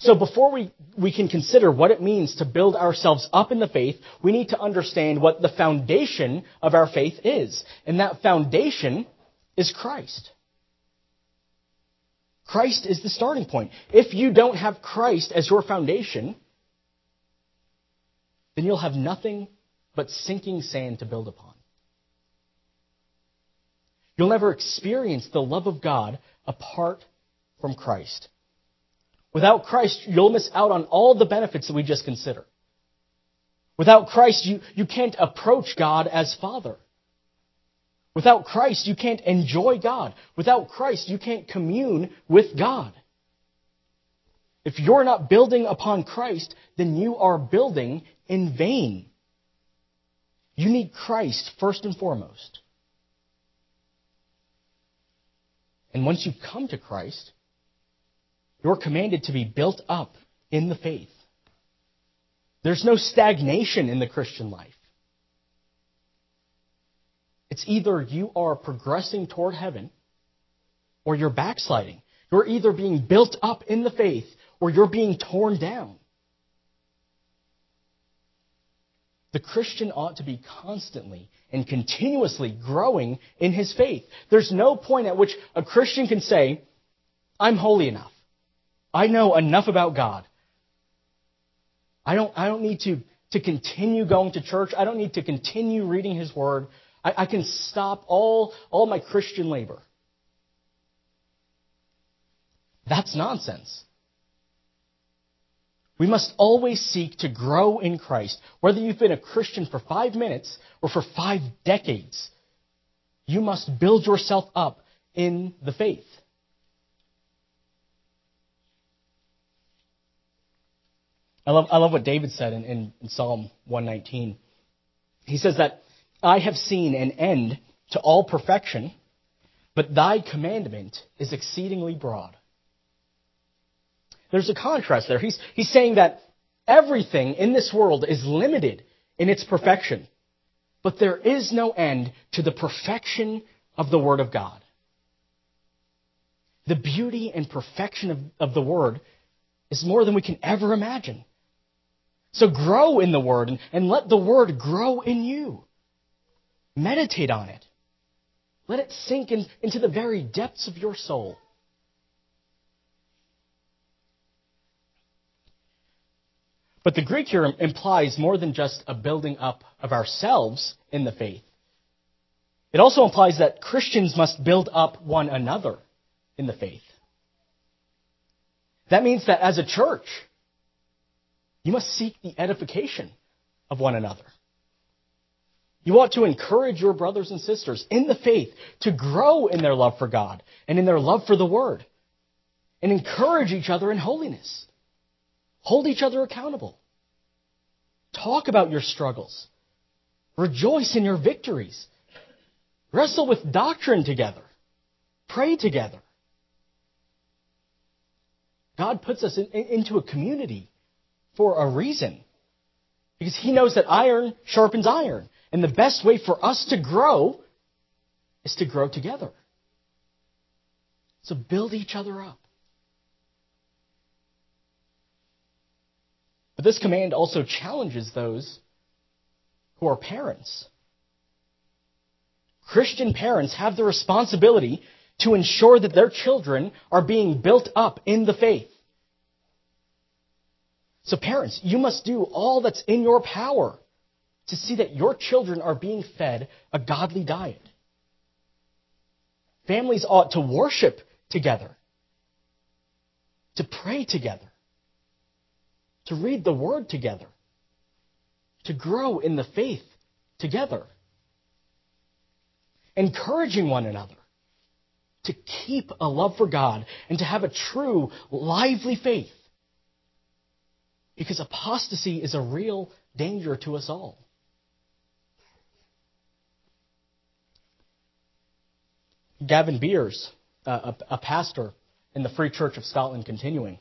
So 0.00 0.14
before 0.14 0.52
we, 0.52 0.70
we 0.96 1.12
can 1.12 1.26
consider 1.26 1.72
what 1.72 1.90
it 1.90 2.00
means 2.00 2.36
to 2.36 2.44
build 2.44 2.76
ourselves 2.76 3.28
up 3.32 3.50
in 3.50 3.58
the 3.58 3.66
faith, 3.66 3.96
we 4.22 4.30
need 4.30 4.50
to 4.50 4.60
understand 4.60 5.20
what 5.20 5.42
the 5.42 5.48
foundation 5.48 6.44
of 6.62 6.74
our 6.74 6.86
faith 6.86 7.14
is. 7.24 7.64
And 7.84 7.98
that 7.98 8.22
foundation 8.22 9.06
is 9.56 9.74
Christ. 9.76 10.30
Christ 12.46 12.86
is 12.86 13.02
the 13.02 13.08
starting 13.08 13.44
point. 13.44 13.72
If 13.92 14.14
you 14.14 14.32
don't 14.32 14.56
have 14.56 14.80
Christ 14.80 15.32
as 15.32 15.50
your 15.50 15.62
foundation, 15.62 16.36
then 18.58 18.64
you'll 18.64 18.76
have 18.76 18.94
nothing 18.94 19.46
but 19.94 20.10
sinking 20.10 20.62
sand 20.62 20.98
to 20.98 21.04
build 21.04 21.28
upon. 21.28 21.54
You'll 24.16 24.30
never 24.30 24.50
experience 24.50 25.28
the 25.32 25.40
love 25.40 25.68
of 25.68 25.80
God 25.80 26.18
apart 26.44 27.04
from 27.60 27.76
Christ. 27.76 28.26
Without 29.32 29.62
Christ, 29.62 30.02
you'll 30.08 30.30
miss 30.30 30.50
out 30.52 30.72
on 30.72 30.86
all 30.86 31.14
the 31.16 31.24
benefits 31.24 31.68
that 31.68 31.74
we 31.74 31.84
just 31.84 32.04
considered. 32.04 32.46
Without 33.76 34.08
Christ, 34.08 34.44
you, 34.44 34.58
you 34.74 34.86
can't 34.86 35.14
approach 35.20 35.76
God 35.78 36.08
as 36.08 36.36
Father. 36.40 36.74
Without 38.12 38.44
Christ, 38.44 38.88
you 38.88 38.96
can't 38.96 39.20
enjoy 39.20 39.78
God. 39.80 40.14
Without 40.36 40.68
Christ, 40.68 41.08
you 41.08 41.18
can't 41.18 41.46
commune 41.46 42.10
with 42.28 42.58
God. 42.58 42.92
If 44.68 44.78
you're 44.78 45.02
not 45.02 45.30
building 45.30 45.64
upon 45.64 46.04
Christ, 46.04 46.54
then 46.76 46.94
you 46.94 47.16
are 47.16 47.38
building 47.38 48.02
in 48.26 48.54
vain. 48.54 49.06
You 50.56 50.68
need 50.68 50.92
Christ 50.92 51.52
first 51.58 51.86
and 51.86 51.96
foremost. 51.96 52.58
And 55.94 56.04
once 56.04 56.26
you've 56.26 56.42
come 56.52 56.68
to 56.68 56.76
Christ, 56.76 57.32
you're 58.62 58.76
commanded 58.76 59.22
to 59.22 59.32
be 59.32 59.44
built 59.44 59.80
up 59.88 60.16
in 60.50 60.68
the 60.68 60.74
faith. 60.74 61.08
There's 62.62 62.84
no 62.84 62.96
stagnation 62.96 63.88
in 63.88 64.00
the 64.00 64.06
Christian 64.06 64.50
life. 64.50 64.76
It's 67.50 67.64
either 67.66 68.02
you 68.02 68.32
are 68.36 68.54
progressing 68.54 69.28
toward 69.28 69.54
heaven 69.54 69.88
or 71.06 71.14
you're 71.14 71.30
backsliding. 71.30 72.02
You're 72.30 72.46
either 72.46 72.72
being 72.72 73.06
built 73.06 73.34
up 73.40 73.62
in 73.62 73.82
the 73.82 73.90
faith 73.90 74.26
or 74.60 74.70
you're 74.70 74.88
being 74.88 75.18
torn 75.18 75.58
down. 75.58 75.96
The 79.32 79.40
Christian 79.40 79.92
ought 79.92 80.16
to 80.16 80.22
be 80.22 80.40
constantly 80.62 81.28
and 81.52 81.66
continuously 81.66 82.56
growing 82.64 83.18
in 83.38 83.52
his 83.52 83.72
faith. 83.74 84.04
There's 84.30 84.50
no 84.50 84.74
point 84.74 85.06
at 85.06 85.16
which 85.16 85.30
a 85.54 85.62
Christian 85.62 86.06
can 86.06 86.20
say, 86.20 86.62
I'm 87.38 87.56
holy 87.56 87.88
enough. 87.88 88.10
I 88.92 89.06
know 89.06 89.36
enough 89.36 89.68
about 89.68 89.94
God. 89.94 90.26
I 92.04 92.14
don't, 92.14 92.32
I 92.36 92.48
don't 92.48 92.62
need 92.62 92.80
to, 92.80 93.00
to 93.32 93.40
continue 93.40 94.06
going 94.06 94.32
to 94.32 94.42
church. 94.42 94.70
I 94.76 94.84
don't 94.84 94.96
need 94.96 95.14
to 95.14 95.22
continue 95.22 95.84
reading 95.84 96.16
His 96.16 96.34
Word. 96.34 96.68
I, 97.04 97.12
I 97.18 97.26
can 97.26 97.44
stop 97.44 98.04
all, 98.08 98.54
all 98.70 98.86
my 98.86 98.98
Christian 98.98 99.50
labor. 99.50 99.78
That's 102.88 103.14
nonsense. 103.14 103.84
We 105.98 106.06
must 106.06 106.32
always 106.36 106.80
seek 106.80 107.18
to 107.18 107.28
grow 107.28 107.80
in 107.80 107.98
Christ. 107.98 108.38
Whether 108.60 108.78
you've 108.80 108.98
been 108.98 109.12
a 109.12 109.18
Christian 109.18 109.66
for 109.66 109.80
five 109.80 110.14
minutes 110.14 110.56
or 110.80 110.88
for 110.88 111.02
five 111.16 111.40
decades, 111.64 112.30
you 113.26 113.40
must 113.40 113.78
build 113.80 114.06
yourself 114.06 114.48
up 114.54 114.80
in 115.14 115.54
the 115.62 115.72
faith. 115.72 116.06
I 121.44 121.50
love, 121.50 121.66
I 121.72 121.78
love 121.78 121.92
what 121.92 122.04
David 122.04 122.30
said 122.32 122.52
in, 122.52 122.64
in, 122.64 122.92
in 123.00 123.08
Psalm 123.08 123.50
119. 123.64 124.36
He 125.24 125.38
says 125.38 125.56
that 125.56 125.82
I 126.22 126.38
have 126.38 126.56
seen 126.56 126.94
an 126.94 127.12
end 127.12 127.58
to 127.92 128.00
all 128.00 128.24
perfection, 128.24 128.92
but 129.74 129.94
thy 129.94 130.20
commandment 130.20 130.96
is 131.18 131.32
exceedingly 131.32 131.94
broad. 131.94 132.36
There's 134.30 134.50
a 134.50 134.54
contrast 134.54 135.08
there. 135.08 135.18
He's, 135.18 135.38
he's 135.54 135.70
saying 135.70 135.96
that 135.96 136.20
everything 136.66 137.34
in 137.34 137.52
this 137.52 137.72
world 137.72 138.04
is 138.06 138.24
limited 138.24 138.84
in 139.18 139.28
its 139.28 139.44
perfection, 139.44 140.06
but 140.82 140.98
there 140.98 141.16
is 141.16 141.52
no 141.52 141.70
end 141.70 142.12
to 142.32 142.42
the 142.42 142.52
perfection 142.52 143.42
of 143.76 143.90
the 143.90 143.98
Word 143.98 144.20
of 144.20 144.32
God. 144.32 144.60
The 146.66 146.76
beauty 146.76 147.32
and 147.34 147.48
perfection 147.48 148.10
of, 148.10 148.18
of 148.38 148.54
the 148.54 148.62
Word 148.62 149.00
is 149.70 149.84
more 149.84 150.04
than 150.04 150.14
we 150.14 150.22
can 150.22 150.38
ever 150.42 150.74
imagine. 150.74 151.24
So 152.32 152.50
grow 152.50 153.00
in 153.00 153.12
the 153.12 153.20
Word 153.20 153.48
and, 153.48 153.58
and 153.72 153.88
let 153.88 154.08
the 154.08 154.16
Word 154.16 154.58
grow 154.58 155.00
in 155.00 155.24
you. 155.24 155.64
Meditate 156.76 157.30
on 157.30 157.48
it. 157.48 157.64
Let 158.66 158.80
it 158.80 158.92
sink 158.92 159.32
in, 159.32 159.46
into 159.62 159.78
the 159.78 159.88
very 159.88 160.22
depths 160.22 160.68
of 160.68 160.76
your 160.76 160.94
soul. 160.94 161.38
But 166.88 166.94
the 166.94 167.04
Greek 167.04 167.28
here 167.28 167.44
implies 167.44 168.16
more 168.16 168.38
than 168.38 168.54
just 168.54 168.82
a 168.86 168.94
building 168.94 169.36
up 169.36 169.62
of 169.78 169.92
ourselves 169.92 170.74
in 170.90 171.04
the 171.04 171.12
faith. 171.12 171.42
It 172.72 172.80
also 172.80 173.04
implies 173.04 173.40
that 173.40 173.60
Christians 173.60 174.16
must 174.16 174.42
build 174.42 174.70
up 174.72 175.02
one 175.02 175.28
another 175.28 175.76
in 176.38 176.46
the 176.46 176.54
faith. 176.54 176.80
That 178.88 179.02
means 179.02 179.26
that 179.26 179.42
as 179.42 179.58
a 179.58 179.66
church, 179.66 180.06
you 181.62 181.72
must 181.72 181.88
seek 181.88 182.14
the 182.22 182.32
edification 182.38 183.10
of 183.70 183.80
one 183.80 183.94
another. 183.94 184.24
You 185.84 186.00
ought 186.00 186.12
to 186.12 186.24
encourage 186.24 186.80
your 186.80 186.94
brothers 186.94 187.30
and 187.30 187.42
sisters 187.42 187.86
in 187.90 188.06
the 188.06 188.14
faith 188.14 188.48
to 188.80 188.92
grow 188.92 189.48
in 189.48 189.60
their 189.60 189.74
love 189.74 189.98
for 189.98 190.08
God 190.08 190.42
and 190.66 190.78
in 190.78 190.86
their 190.86 191.00
love 191.00 191.26
for 191.26 191.36
the 191.36 191.44
Word. 191.44 191.84
And 192.80 192.90
encourage 192.90 193.52
each 193.52 193.68
other 193.68 193.92
in 193.92 193.98
holiness. 193.98 194.64
Hold 195.62 195.86
each 195.86 196.02
other 196.02 196.22
accountable. 196.22 196.78
Talk 198.14 198.48
about 198.48 198.70
your 198.70 198.80
struggles. 198.80 199.48
Rejoice 200.36 200.96
in 200.96 201.04
your 201.04 201.18
victories. 201.18 201.86
Wrestle 202.92 203.26
with 203.28 203.52
doctrine 203.52 204.04
together. 204.04 204.42
Pray 205.28 205.56
together. 205.56 205.98
God 208.78 209.02
puts 209.02 209.24
us 209.24 209.36
in, 209.36 209.46
in, 209.46 209.64
into 209.78 209.98
a 209.98 210.02
community 210.02 210.70
for 211.36 211.60
a 211.60 211.68
reason. 211.68 212.20
Because 213.18 213.36
he 213.36 213.52
knows 213.52 213.74
that 213.74 213.90
iron 213.90 214.34
sharpens 214.44 214.86
iron. 214.86 215.28
And 215.52 215.62
the 215.62 215.68
best 215.68 216.04
way 216.04 216.18
for 216.18 216.42
us 216.44 216.66
to 216.70 216.80
grow 216.80 217.40
is 218.44 218.54
to 218.56 218.66
grow 218.66 218.88
together. 218.88 219.30
So 221.22 221.34
build 221.34 221.74
each 221.74 221.94
other 221.94 222.22
up. 222.22 222.38
But 226.58 226.64
this 226.64 226.80
command 226.80 227.14
also 227.14 227.44
challenges 227.44 228.10
those 228.12 228.58
who 229.78 229.86
are 229.86 229.96
parents. 229.96 230.66
Christian 232.66 233.14
parents 233.14 233.54
have 233.54 233.76
the 233.76 233.84
responsibility 233.84 234.82
to 235.20 235.34
ensure 235.34 235.78
that 235.78 235.94
their 235.94 236.10
children 236.10 236.72
are 236.90 237.00
being 237.00 237.40
built 237.40 237.68
up 237.76 238.00
in 238.06 238.26
the 238.26 238.34
faith. 238.34 238.66
So 241.04 241.16
parents, 241.16 241.60
you 241.62 241.78
must 241.78 242.04
do 242.04 242.24
all 242.24 242.60
that's 242.60 242.82
in 242.88 243.02
your 243.02 243.22
power 243.22 243.78
to 244.48 244.56
see 244.56 244.74
that 244.76 244.96
your 244.96 245.14
children 245.14 245.60
are 245.60 245.76
being 245.76 246.02
fed 246.18 246.48
a 246.72 246.80
godly 246.80 247.22
diet. 247.22 247.62
Families 249.68 250.04
ought 250.06 250.32
to 250.32 250.40
worship 250.40 250.98
together, 251.30 251.76
to 253.54 253.64
pray 253.64 254.04
together, 254.04 254.47
to 256.08 256.14
read 256.14 256.42
the 256.44 256.52
Word 256.52 256.88
together, 256.88 257.26
to 258.64 258.74
grow 258.74 259.18
in 259.18 259.36
the 259.36 259.44
faith 259.44 259.82
together, 260.38 260.84
encouraging 262.96 263.68
one 263.68 263.86
another, 263.86 264.16
to 265.24 265.34
keep 265.66 265.90
a 266.00 266.08
love 266.08 266.36
for 266.36 266.46
God, 266.46 266.86
and 267.08 267.18
to 267.18 267.24
have 267.24 267.44
a 267.44 267.50
true, 267.72 268.10
lively 268.30 268.96
faith. 268.96 269.30
Because 271.16 271.40
apostasy 271.40 272.22
is 272.22 272.34
a 272.34 272.40
real 272.40 272.90
danger 273.16 273.56
to 273.56 273.76
us 273.76 273.90
all. 273.90 274.18
Gavin 279.44 279.78
Beers, 279.78 280.30
a, 280.64 280.94
a 281.10 281.18
pastor 281.18 281.72
in 282.14 282.22
the 282.22 282.28
Free 282.30 282.50
Church 282.50 282.76
of 282.76 282.84
Scotland, 282.84 283.26
continuing. 283.26 283.78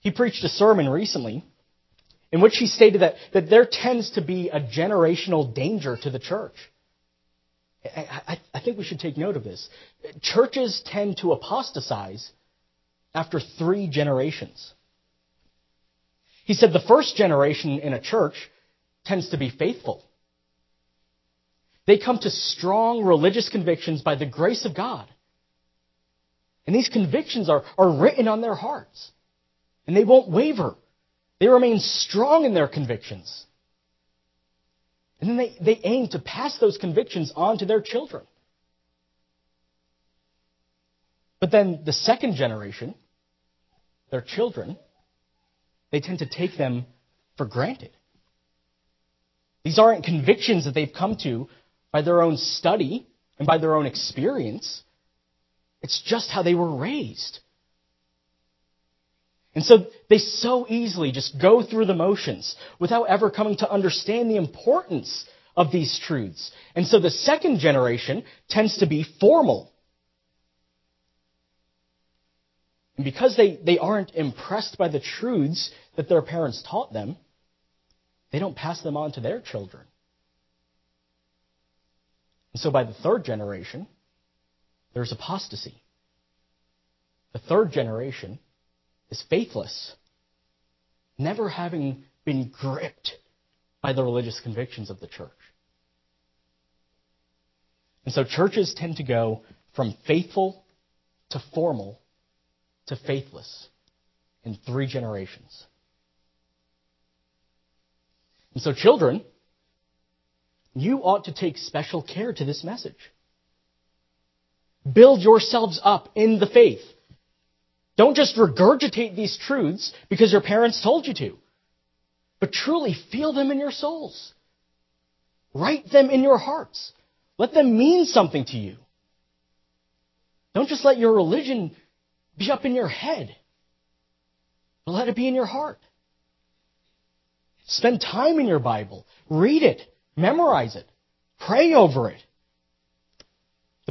He 0.00 0.10
preached 0.10 0.44
a 0.44 0.48
sermon 0.48 0.88
recently 0.88 1.44
in 2.32 2.40
which 2.40 2.56
he 2.56 2.66
stated 2.66 3.02
that, 3.02 3.14
that 3.32 3.48
there 3.50 3.66
tends 3.70 4.10
to 4.12 4.20
be 4.20 4.50
a 4.50 4.60
generational 4.60 5.54
danger 5.54 5.96
to 6.02 6.10
the 6.10 6.18
church. 6.18 6.54
I, 7.84 8.20
I, 8.26 8.40
I 8.54 8.60
think 8.60 8.78
we 8.78 8.84
should 8.84 9.00
take 9.00 9.16
note 9.16 9.36
of 9.36 9.44
this. 9.44 9.68
Churches 10.20 10.82
tend 10.84 11.18
to 11.18 11.32
apostatize 11.32 12.30
after 13.14 13.40
three 13.40 13.88
generations. 13.88 14.72
He 16.44 16.54
said 16.54 16.72
the 16.72 16.80
first 16.80 17.16
generation 17.16 17.78
in 17.80 17.92
a 17.92 18.00
church 18.00 18.34
tends 19.04 19.30
to 19.30 19.38
be 19.38 19.50
faithful. 19.50 20.04
They 21.86 21.98
come 21.98 22.18
to 22.18 22.30
strong 22.30 23.04
religious 23.04 23.48
convictions 23.48 24.02
by 24.02 24.16
the 24.16 24.26
grace 24.26 24.64
of 24.64 24.74
God. 24.74 25.08
And 26.66 26.74
these 26.74 26.88
convictions 26.88 27.48
are, 27.48 27.62
are 27.78 28.00
written 28.00 28.26
on 28.26 28.40
their 28.40 28.54
hearts. 28.54 29.12
And 29.86 29.96
they 29.96 30.04
won't 30.04 30.30
waver. 30.30 30.76
They 31.38 31.48
remain 31.48 31.78
strong 31.80 32.44
in 32.44 32.54
their 32.54 32.68
convictions. 32.68 33.44
And 35.20 35.30
then 35.30 35.36
they, 35.36 35.56
they 35.60 35.80
aim 35.84 36.08
to 36.08 36.18
pass 36.18 36.58
those 36.58 36.78
convictions 36.78 37.32
on 37.34 37.58
to 37.58 37.66
their 37.66 37.80
children. 37.80 38.24
But 41.40 41.50
then 41.50 41.82
the 41.84 41.92
second 41.92 42.36
generation, 42.36 42.94
their 44.10 44.22
children, 44.22 44.76
they 45.90 46.00
tend 46.00 46.20
to 46.20 46.26
take 46.28 46.56
them 46.56 46.86
for 47.36 47.46
granted. 47.46 47.90
These 49.64 49.78
aren't 49.78 50.04
convictions 50.04 50.64
that 50.64 50.74
they've 50.74 50.92
come 50.92 51.16
to 51.22 51.48
by 51.92 52.02
their 52.02 52.22
own 52.22 52.36
study 52.36 53.06
and 53.38 53.46
by 53.46 53.58
their 53.58 53.74
own 53.74 53.86
experience. 53.86 54.82
It's 55.82 56.02
just 56.02 56.30
how 56.30 56.42
they 56.42 56.54
were 56.54 56.76
raised. 56.76 57.40
And 59.56 59.64
so 59.64 59.86
they 60.10 60.18
so 60.18 60.66
easily 60.68 61.12
just 61.12 61.40
go 61.40 61.62
through 61.62 61.86
the 61.86 61.94
motions 61.94 62.54
without 62.78 63.04
ever 63.04 63.30
coming 63.30 63.56
to 63.56 63.72
understand 63.72 64.30
the 64.30 64.36
importance 64.36 65.24
of 65.56 65.72
these 65.72 65.98
truths. 65.98 66.52
And 66.74 66.86
so 66.86 67.00
the 67.00 67.08
second 67.08 67.58
generation 67.60 68.24
tends 68.50 68.76
to 68.78 68.86
be 68.86 69.06
formal. 69.18 69.72
And 72.96 73.04
because 73.06 73.34
they, 73.38 73.58
they 73.64 73.78
aren't 73.78 74.14
impressed 74.14 74.76
by 74.76 74.88
the 74.88 75.00
truths 75.00 75.70
that 75.96 76.06
their 76.06 76.20
parents 76.20 76.62
taught 76.70 76.92
them, 76.92 77.16
they 78.32 78.38
don't 78.38 78.54
pass 78.54 78.82
them 78.82 78.98
on 78.98 79.12
to 79.12 79.22
their 79.22 79.40
children. 79.40 79.84
And 82.52 82.60
so 82.60 82.70
by 82.70 82.84
the 82.84 82.92
third 82.92 83.24
generation, 83.24 83.86
there's 84.92 85.12
apostasy. 85.12 85.82
The 87.32 87.38
third 87.38 87.72
generation 87.72 88.38
is 89.10 89.22
faithless, 89.28 89.94
never 91.18 91.48
having 91.48 92.04
been 92.24 92.50
gripped 92.50 93.12
by 93.80 93.92
the 93.92 94.02
religious 94.02 94.40
convictions 94.40 94.90
of 94.90 95.00
the 95.00 95.06
church. 95.06 95.30
And 98.04 98.14
so 98.14 98.24
churches 98.24 98.74
tend 98.76 98.96
to 98.96 99.02
go 99.02 99.42
from 99.74 99.96
faithful 100.06 100.64
to 101.30 101.42
formal 101.54 102.00
to 102.86 102.96
faithless 102.96 103.68
in 104.44 104.56
three 104.66 104.86
generations. 104.86 105.66
And 108.54 108.62
so, 108.62 108.72
children, 108.72 109.22
you 110.74 110.98
ought 110.98 111.24
to 111.24 111.34
take 111.34 111.58
special 111.58 112.02
care 112.02 112.32
to 112.32 112.44
this 112.44 112.64
message. 112.64 113.12
Build 114.90 115.20
yourselves 115.20 115.80
up 115.82 116.08
in 116.14 116.38
the 116.38 116.46
faith. 116.46 116.80
Don't 117.96 118.16
just 118.16 118.36
regurgitate 118.36 119.16
these 119.16 119.38
truths 119.46 119.92
because 120.08 120.32
your 120.32 120.42
parents 120.42 120.82
told 120.82 121.06
you 121.06 121.14
to, 121.14 121.38
but 122.40 122.52
truly 122.52 122.94
feel 123.10 123.32
them 123.32 123.50
in 123.50 123.58
your 123.58 123.70
souls. 123.70 124.32
Write 125.54 125.90
them 125.90 126.10
in 126.10 126.22
your 126.22 126.36
hearts. 126.36 126.92
Let 127.38 127.54
them 127.54 127.78
mean 127.78 128.04
something 128.04 128.44
to 128.46 128.56
you. 128.56 128.76
Don't 130.54 130.68
just 130.68 130.84
let 130.84 130.98
your 130.98 131.14
religion 131.14 131.74
be 132.36 132.50
up 132.50 132.64
in 132.64 132.74
your 132.74 132.88
head, 132.88 133.34
but 134.84 134.92
let 134.92 135.08
it 135.08 135.16
be 135.16 135.28
in 135.28 135.34
your 135.34 135.46
heart. 135.46 135.78
Spend 137.66 138.00
time 138.00 138.38
in 138.38 138.46
your 138.46 138.58
Bible. 138.58 139.06
Read 139.28 139.62
it. 139.62 139.80
Memorize 140.16 140.76
it. 140.76 140.88
Pray 141.46 141.74
over 141.74 142.10
it. 142.10 142.22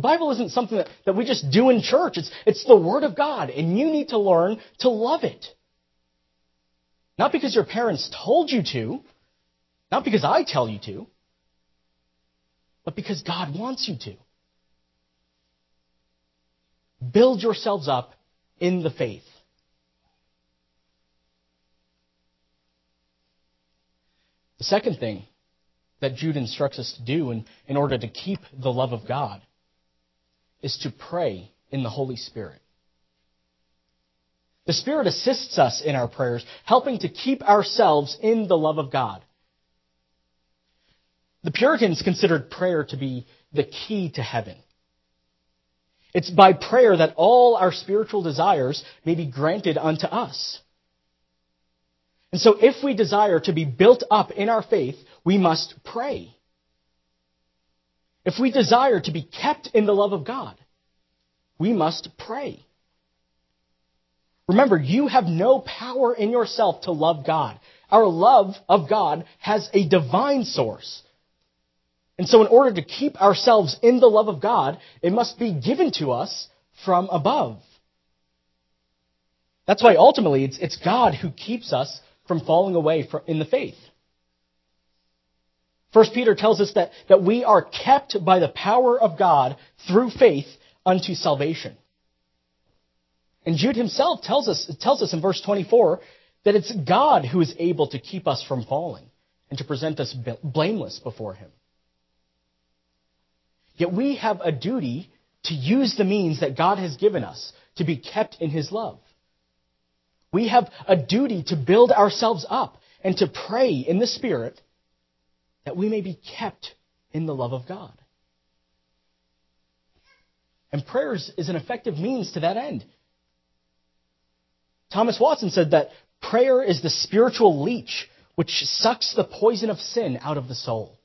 Bible 0.05 0.29
isn't 0.33 0.51
something 0.51 0.77
that, 0.77 0.87
that 1.05 1.15
we 1.15 1.25
just 1.25 1.49
do 1.49 1.71
in 1.71 1.81
church. 1.81 2.17
It's, 2.17 2.29
it's 2.45 2.63
the 2.63 2.75
Word 2.75 3.03
of 3.03 3.17
God, 3.17 3.49
and 3.49 3.75
you 3.75 3.87
need 3.87 4.09
to 4.09 4.19
learn 4.19 4.59
to 4.81 4.89
love 4.89 5.23
it. 5.23 5.43
Not 7.17 7.31
because 7.31 7.55
your 7.55 7.65
parents 7.65 8.11
told 8.23 8.51
you 8.51 8.61
to, 8.73 8.99
not 9.91 10.03
because 10.03 10.23
I 10.23 10.43
tell 10.43 10.69
you 10.69 10.77
to, 10.85 11.07
but 12.83 12.95
because 12.95 13.23
God 13.23 13.57
wants 13.57 13.87
you 13.87 13.95
to. 14.11 14.15
Build 17.11 17.41
yourselves 17.41 17.87
up 17.87 18.13
in 18.59 18.83
the 18.83 18.91
faith. 18.91 19.23
The 24.59 24.65
second 24.65 24.99
thing 24.99 25.23
that 25.99 26.13
Jude 26.13 26.37
instructs 26.37 26.77
us 26.77 26.93
to 26.93 27.03
do 27.03 27.31
in, 27.31 27.45
in 27.67 27.75
order 27.75 27.97
to 27.97 28.07
keep 28.07 28.41
the 28.55 28.71
love 28.71 28.93
of 28.93 29.07
God 29.07 29.41
is 30.65 30.79
to 30.79 30.89
pray 30.89 31.51
in 31.69 31.83
the 31.83 31.91
Holy 31.91 32.15
Spirit. 32.15 32.59
The 34.65 34.73
Spirit 34.73 35.05
assists 35.05 35.59
us 35.59 35.83
in 35.85 35.95
our 35.95 36.07
prayers, 36.07 36.43
helping 36.63 36.97
to 36.99 37.07
keep 37.07 37.43
ourselves 37.43 38.17
in 38.19 38.47
the 38.47 38.57
love 38.57 38.79
of 38.79 38.91
God. 38.91 39.23
The 41.43 41.51
Puritans 41.51 42.01
considered 42.01 42.49
prayer 42.49 42.83
to 42.85 42.97
be 42.97 43.27
the 43.53 43.63
key 43.63 44.09
to 44.15 44.23
heaven. 44.23 44.57
It's 46.15 46.31
by 46.31 46.53
prayer 46.53 46.97
that 46.97 47.13
all 47.15 47.55
our 47.57 47.71
spiritual 47.71 48.23
desires 48.23 48.83
may 49.05 49.13
be 49.13 49.27
granted 49.27 49.77
unto 49.77 50.07
us. 50.07 50.59
And 52.31 52.41
so 52.41 52.57
if 52.59 52.83
we 52.83 52.95
desire 52.95 53.39
to 53.41 53.53
be 53.53 53.65
built 53.65 54.03
up 54.09 54.31
in 54.31 54.49
our 54.49 54.63
faith, 54.63 54.95
we 55.23 55.37
must 55.37 55.75
pray. 55.83 56.34
If 58.25 58.39
we 58.39 58.51
desire 58.51 58.99
to 58.99 59.11
be 59.11 59.21
kept 59.21 59.67
in 59.73 59.85
the 59.85 59.93
love 59.93 60.11
of 60.11 60.25
God, 60.25 60.55
we 61.59 61.73
must 61.73 62.09
pray. 62.17 62.65
Remember, 64.47 64.77
you 64.77 65.07
have 65.07 65.25
no 65.25 65.59
power 65.59 66.13
in 66.13 66.31
yourself 66.31 66.81
to 66.81 66.91
love 66.91 67.25
God. 67.25 67.59
Our 67.89 68.05
love 68.05 68.55
of 68.67 68.89
God 68.89 69.25
has 69.39 69.69
a 69.73 69.87
divine 69.87 70.43
source. 70.43 71.03
And 72.17 72.27
so 72.27 72.41
in 72.41 72.47
order 72.47 72.73
to 72.75 72.81
keep 72.83 73.21
ourselves 73.21 73.77
in 73.81 73.99
the 73.99 74.07
love 74.07 74.27
of 74.27 74.41
God, 74.41 74.79
it 75.01 75.11
must 75.11 75.37
be 75.37 75.53
given 75.53 75.91
to 75.97 76.11
us 76.11 76.47
from 76.83 77.09
above. 77.11 77.59
That's 79.67 79.83
why 79.83 79.95
ultimately 79.95 80.43
it's, 80.43 80.57
it's 80.59 80.77
God 80.77 81.15
who 81.15 81.31
keeps 81.31 81.73
us 81.73 81.99
from 82.27 82.41
falling 82.41 82.75
away 82.75 83.07
in 83.27 83.39
the 83.39 83.45
faith. 83.45 83.75
First 85.95 86.13
Peter 86.13 86.35
tells 86.35 86.59
us 86.59 86.73
that, 86.73 86.91
that 87.07 87.23
we 87.23 87.45
are 87.45 87.61
kept 87.61 88.17
by 88.25 88.39
the 88.39 88.49
power 88.49 88.99
of 88.99 89.17
God 89.17 89.55
through 89.87 90.09
faith 90.09 90.45
unto 90.85 91.13
salvation. 91.13 91.77
And 93.45 93.55
Jude 93.55 93.77
himself 93.77 94.21
tells 94.21 94.49
us, 94.49 94.69
tells 94.81 95.01
us 95.01 95.13
in 95.13 95.21
verse 95.21 95.39
24 95.39 96.01
that 96.43 96.55
it's 96.55 96.75
God 96.75 97.23
who 97.23 97.39
is 97.39 97.55
able 97.57 97.87
to 97.91 97.99
keep 97.99 98.27
us 98.27 98.43
from 98.43 98.65
falling 98.65 99.05
and 99.49 99.57
to 99.57 99.63
present 99.63 100.01
us 100.01 100.13
blameless 100.43 100.99
before 100.99 101.33
him. 101.33 101.49
Yet 103.77 103.93
we 103.93 104.17
have 104.17 104.41
a 104.41 104.51
duty 104.51 105.09
to 105.45 105.53
use 105.53 105.95
the 105.95 106.03
means 106.03 106.41
that 106.41 106.57
God 106.57 106.77
has 106.77 106.97
given 106.97 107.23
us 107.23 107.53
to 107.77 107.85
be 107.85 107.95
kept 107.95 108.41
in 108.41 108.49
his 108.49 108.69
love. 108.69 108.99
We 110.33 110.49
have 110.49 110.69
a 110.89 110.97
duty 110.97 111.43
to 111.47 111.55
build 111.55 111.93
ourselves 111.93 112.45
up 112.49 112.81
and 113.01 113.15
to 113.19 113.31
pray 113.47 113.69
in 113.71 113.99
the 113.99 114.07
Spirit 114.07 114.59
that 115.65 115.75
we 115.75 115.89
may 115.89 116.01
be 116.01 116.19
kept 116.37 116.75
in 117.11 117.25
the 117.25 117.35
love 117.35 117.53
of 117.53 117.67
God. 117.67 117.93
And 120.71 120.85
prayers 120.85 121.31
is 121.37 121.49
an 121.49 121.55
effective 121.55 121.97
means 121.97 122.33
to 122.33 122.41
that 122.41 122.57
end. 122.57 122.85
Thomas 124.91 125.17
Watson 125.19 125.49
said 125.49 125.71
that 125.71 125.89
prayer 126.21 126.61
is 126.61 126.81
the 126.81 126.89
spiritual 126.89 127.63
leech 127.63 128.07
which 128.35 128.49
sucks 128.63 129.15
the 129.15 129.23
poison 129.23 129.69
of 129.69 129.79
sin 129.79 130.19
out 130.21 130.37
of 130.37 130.47
the 130.47 130.55
soul. 130.55 130.99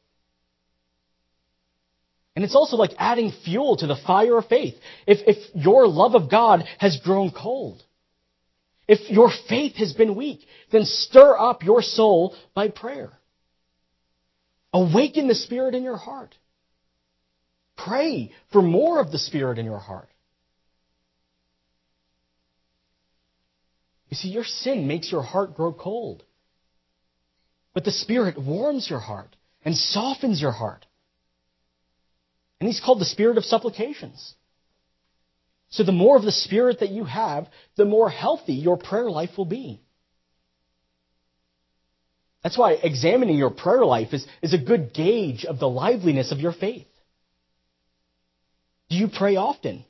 And 2.35 2.45
it's 2.45 2.55
also 2.55 2.77
like 2.77 2.93
adding 2.99 3.33
fuel 3.45 3.77
to 3.77 3.87
the 3.87 3.97
fire 4.07 4.39
of 4.39 4.47
faith. 4.47 4.75
If, 5.07 5.19
if 5.27 5.55
your 5.55 5.87
love 5.87 6.15
of 6.15 6.31
God 6.31 6.65
has 6.79 6.99
grown 7.03 7.31
cold, 7.31 7.83
if 8.89 9.11
your 9.11 9.31
faith 9.49 9.77
has 9.77 9.93
been 9.93 10.17
weak, 10.17 10.41
then 10.73 10.85
stir 10.85 11.39
up 11.39 11.63
your 11.63 11.83
soul 11.83 12.35
by 12.55 12.69
prayer. 12.69 13.13
Awaken 14.73 15.27
the 15.29 15.35
Spirit 15.35 15.75
in 15.75 15.83
your 15.83 15.97
heart. 15.97 16.35
Pray 17.77 18.33
for 18.53 18.63
more 18.63 19.01
of 19.01 19.11
the 19.11 19.19
Spirit 19.19 19.59
in 19.59 19.65
your 19.65 19.79
heart. 19.79 20.09
You 24.09 24.17
see, 24.17 24.29
your 24.29 24.45
sin 24.45 24.87
makes 24.87 25.11
your 25.11 25.23
heart 25.23 25.55
grow 25.55 25.73
cold. 25.73 26.25
But 27.73 27.85
the 27.85 27.93
Spirit 27.93 28.37
warms 28.37 28.89
your 28.91 28.99
heart 28.99 29.37
and 29.65 29.77
softens 29.77 30.41
your 30.41 30.53
heart. 30.53 30.87
And 32.61 32.69
He's 32.69 32.81
called 32.81 33.01
the 33.01 33.05
Spirit 33.05 33.39
of 33.39 33.45
supplications. 33.45 34.35
So 35.71 35.85
the 35.85 35.93
more 35.93 36.17
of 36.17 36.25
the 36.25 36.33
Spirit 36.33 36.81
that 36.81 36.91
you 36.91 37.05
have, 37.05 37.47
the 37.77 37.85
more 37.85 38.11
healthy 38.11 38.55
your 38.55 38.77
prayer 38.77 39.09
life 39.09 39.31
will 39.39 39.45
be. 39.45 39.81
That's 42.43 42.57
why 42.57 42.73
examining 42.73 43.37
your 43.37 43.51
prayer 43.51 43.85
life 43.85 44.15
is, 44.15 44.27
is 44.43 44.55
a 44.55 44.59
good 44.59 44.95
gauge 44.95 45.45
of 45.45 45.59
the 45.59 45.69
liveliness 45.69 46.33
of 46.33 46.39
your 46.39 46.53
faith. 46.53 46.87
Do 48.89 48.97
you 48.97 49.09
pray 49.09 49.37
often? 49.37 49.85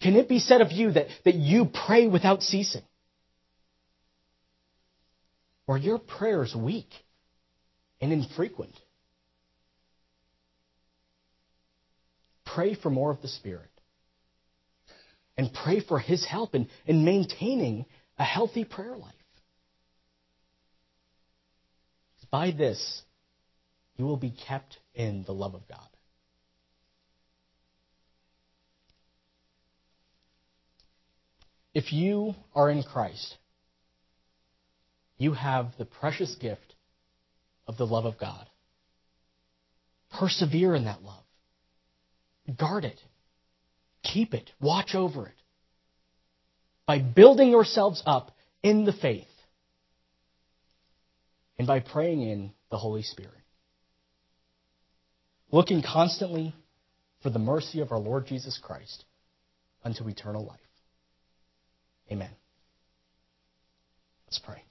Can 0.00 0.16
it 0.16 0.28
be 0.28 0.38
said 0.38 0.62
of 0.62 0.72
you 0.72 0.92
that, 0.92 1.08
that 1.24 1.34
you 1.34 1.66
pray 1.66 2.06
without 2.06 2.42
ceasing? 2.42 2.82
Or 5.66 5.76
your 5.76 5.98
prayers 5.98 6.54
weak 6.56 6.88
and 8.00 8.12
infrequent? 8.12 8.74
Pray 12.46 12.74
for 12.74 12.90
more 12.90 13.10
of 13.10 13.22
the 13.22 13.28
Spirit. 13.28 13.70
And 15.36 15.52
pray 15.52 15.80
for 15.80 15.98
His 15.98 16.26
help 16.26 16.54
in, 16.54 16.68
in 16.86 17.04
maintaining 17.04 17.84
a 18.18 18.24
healthy 18.24 18.64
prayer 18.64 18.96
life. 18.96 19.12
By 22.30 22.52
this, 22.52 23.02
you 23.96 24.04
will 24.04 24.16
be 24.16 24.34
kept 24.46 24.78
in 24.94 25.24
the 25.24 25.32
love 25.32 25.54
of 25.54 25.66
God. 25.68 25.88
if 31.74 31.92
you 31.92 32.34
are 32.54 32.70
in 32.70 32.82
Christ, 32.82 33.36
you 35.18 35.32
have 35.32 35.68
the 35.78 35.84
precious 35.84 36.34
gift 36.40 36.74
of 37.66 37.76
the 37.76 37.86
love 37.86 38.04
of 38.04 38.18
God. 38.18 38.46
Persevere 40.18 40.74
in 40.74 40.86
that 40.86 41.02
love. 41.02 41.22
Guard 42.58 42.84
it. 42.84 42.98
Keep 44.02 44.34
it. 44.34 44.50
Watch 44.60 44.94
over 44.94 45.26
it. 45.26 45.34
By 46.86 46.98
building 46.98 47.50
yourselves 47.50 48.02
up 48.04 48.32
in 48.62 48.84
the 48.84 48.92
faith 48.92 49.28
and 51.60 51.66
by 51.66 51.78
praying 51.78 52.22
in 52.22 52.50
the 52.70 52.78
Holy 52.78 53.02
Spirit. 53.02 53.34
Looking 55.52 55.82
constantly 55.82 56.54
for 57.22 57.28
the 57.28 57.38
mercy 57.38 57.80
of 57.82 57.92
our 57.92 57.98
Lord 57.98 58.26
Jesus 58.26 58.58
Christ 58.62 59.04
unto 59.84 60.08
eternal 60.08 60.46
life. 60.46 60.58
Amen. 62.10 62.30
Let's 64.26 64.38
pray. 64.38 64.64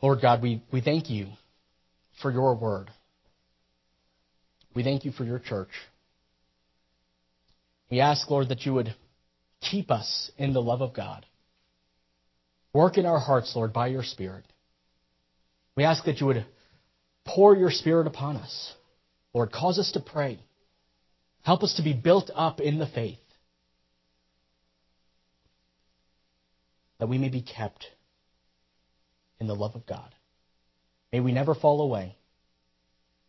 Lord 0.00 0.20
God, 0.22 0.42
we, 0.42 0.62
we 0.72 0.80
thank 0.80 1.10
you 1.10 1.26
for 2.22 2.30
your 2.30 2.54
word. 2.54 2.88
We 4.76 4.84
thank 4.84 5.04
you 5.04 5.10
for 5.10 5.24
your 5.24 5.40
church. 5.40 5.70
We 7.90 7.98
ask, 7.98 8.30
Lord, 8.30 8.50
that 8.50 8.64
you 8.64 8.72
would 8.74 8.94
keep 9.60 9.90
us 9.90 10.30
in 10.36 10.52
the 10.52 10.62
love 10.62 10.82
of 10.82 10.94
God. 10.94 11.26
Work 12.72 12.98
in 12.98 13.06
our 13.06 13.18
hearts, 13.18 13.54
Lord, 13.56 13.72
by 13.72 13.88
your 13.88 14.02
Spirit. 14.02 14.44
We 15.76 15.84
ask 15.84 16.04
that 16.04 16.20
you 16.20 16.26
would 16.26 16.44
pour 17.24 17.56
your 17.56 17.70
Spirit 17.70 18.06
upon 18.06 18.36
us. 18.36 18.72
Lord, 19.32 19.52
cause 19.52 19.78
us 19.78 19.92
to 19.92 20.00
pray. 20.00 20.38
Help 21.42 21.62
us 21.62 21.74
to 21.74 21.82
be 21.82 21.92
built 21.92 22.30
up 22.34 22.60
in 22.60 22.78
the 22.78 22.86
faith. 22.86 23.18
That 26.98 27.08
we 27.08 27.18
may 27.18 27.28
be 27.28 27.42
kept 27.42 27.86
in 29.38 29.46
the 29.46 29.54
love 29.54 29.74
of 29.74 29.86
God. 29.86 30.14
May 31.12 31.20
we 31.20 31.32
never 31.32 31.54
fall 31.54 31.82
away. 31.82 32.16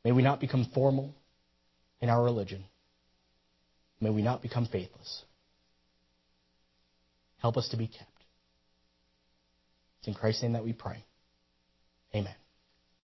May 0.03 0.11
we 0.13 0.23
not 0.23 0.39
become 0.39 0.67
formal 0.73 1.13
in 2.01 2.09
our 2.09 2.23
religion. 2.23 2.63
May 3.99 4.09
we 4.09 4.21
not 4.21 4.41
become 4.41 4.65
faithless. 4.65 5.23
Help 7.40 7.58
us 7.58 7.70
to 7.70 7.78
be 7.78 7.88
kept. 7.88 8.10
It's 10.00 10.08
in 10.08 10.14
Christ's 10.14 10.44
name 10.44 10.54
that 10.54 10.64
we 10.64 10.74
pray. 10.74 11.06
Amen. 12.16 12.36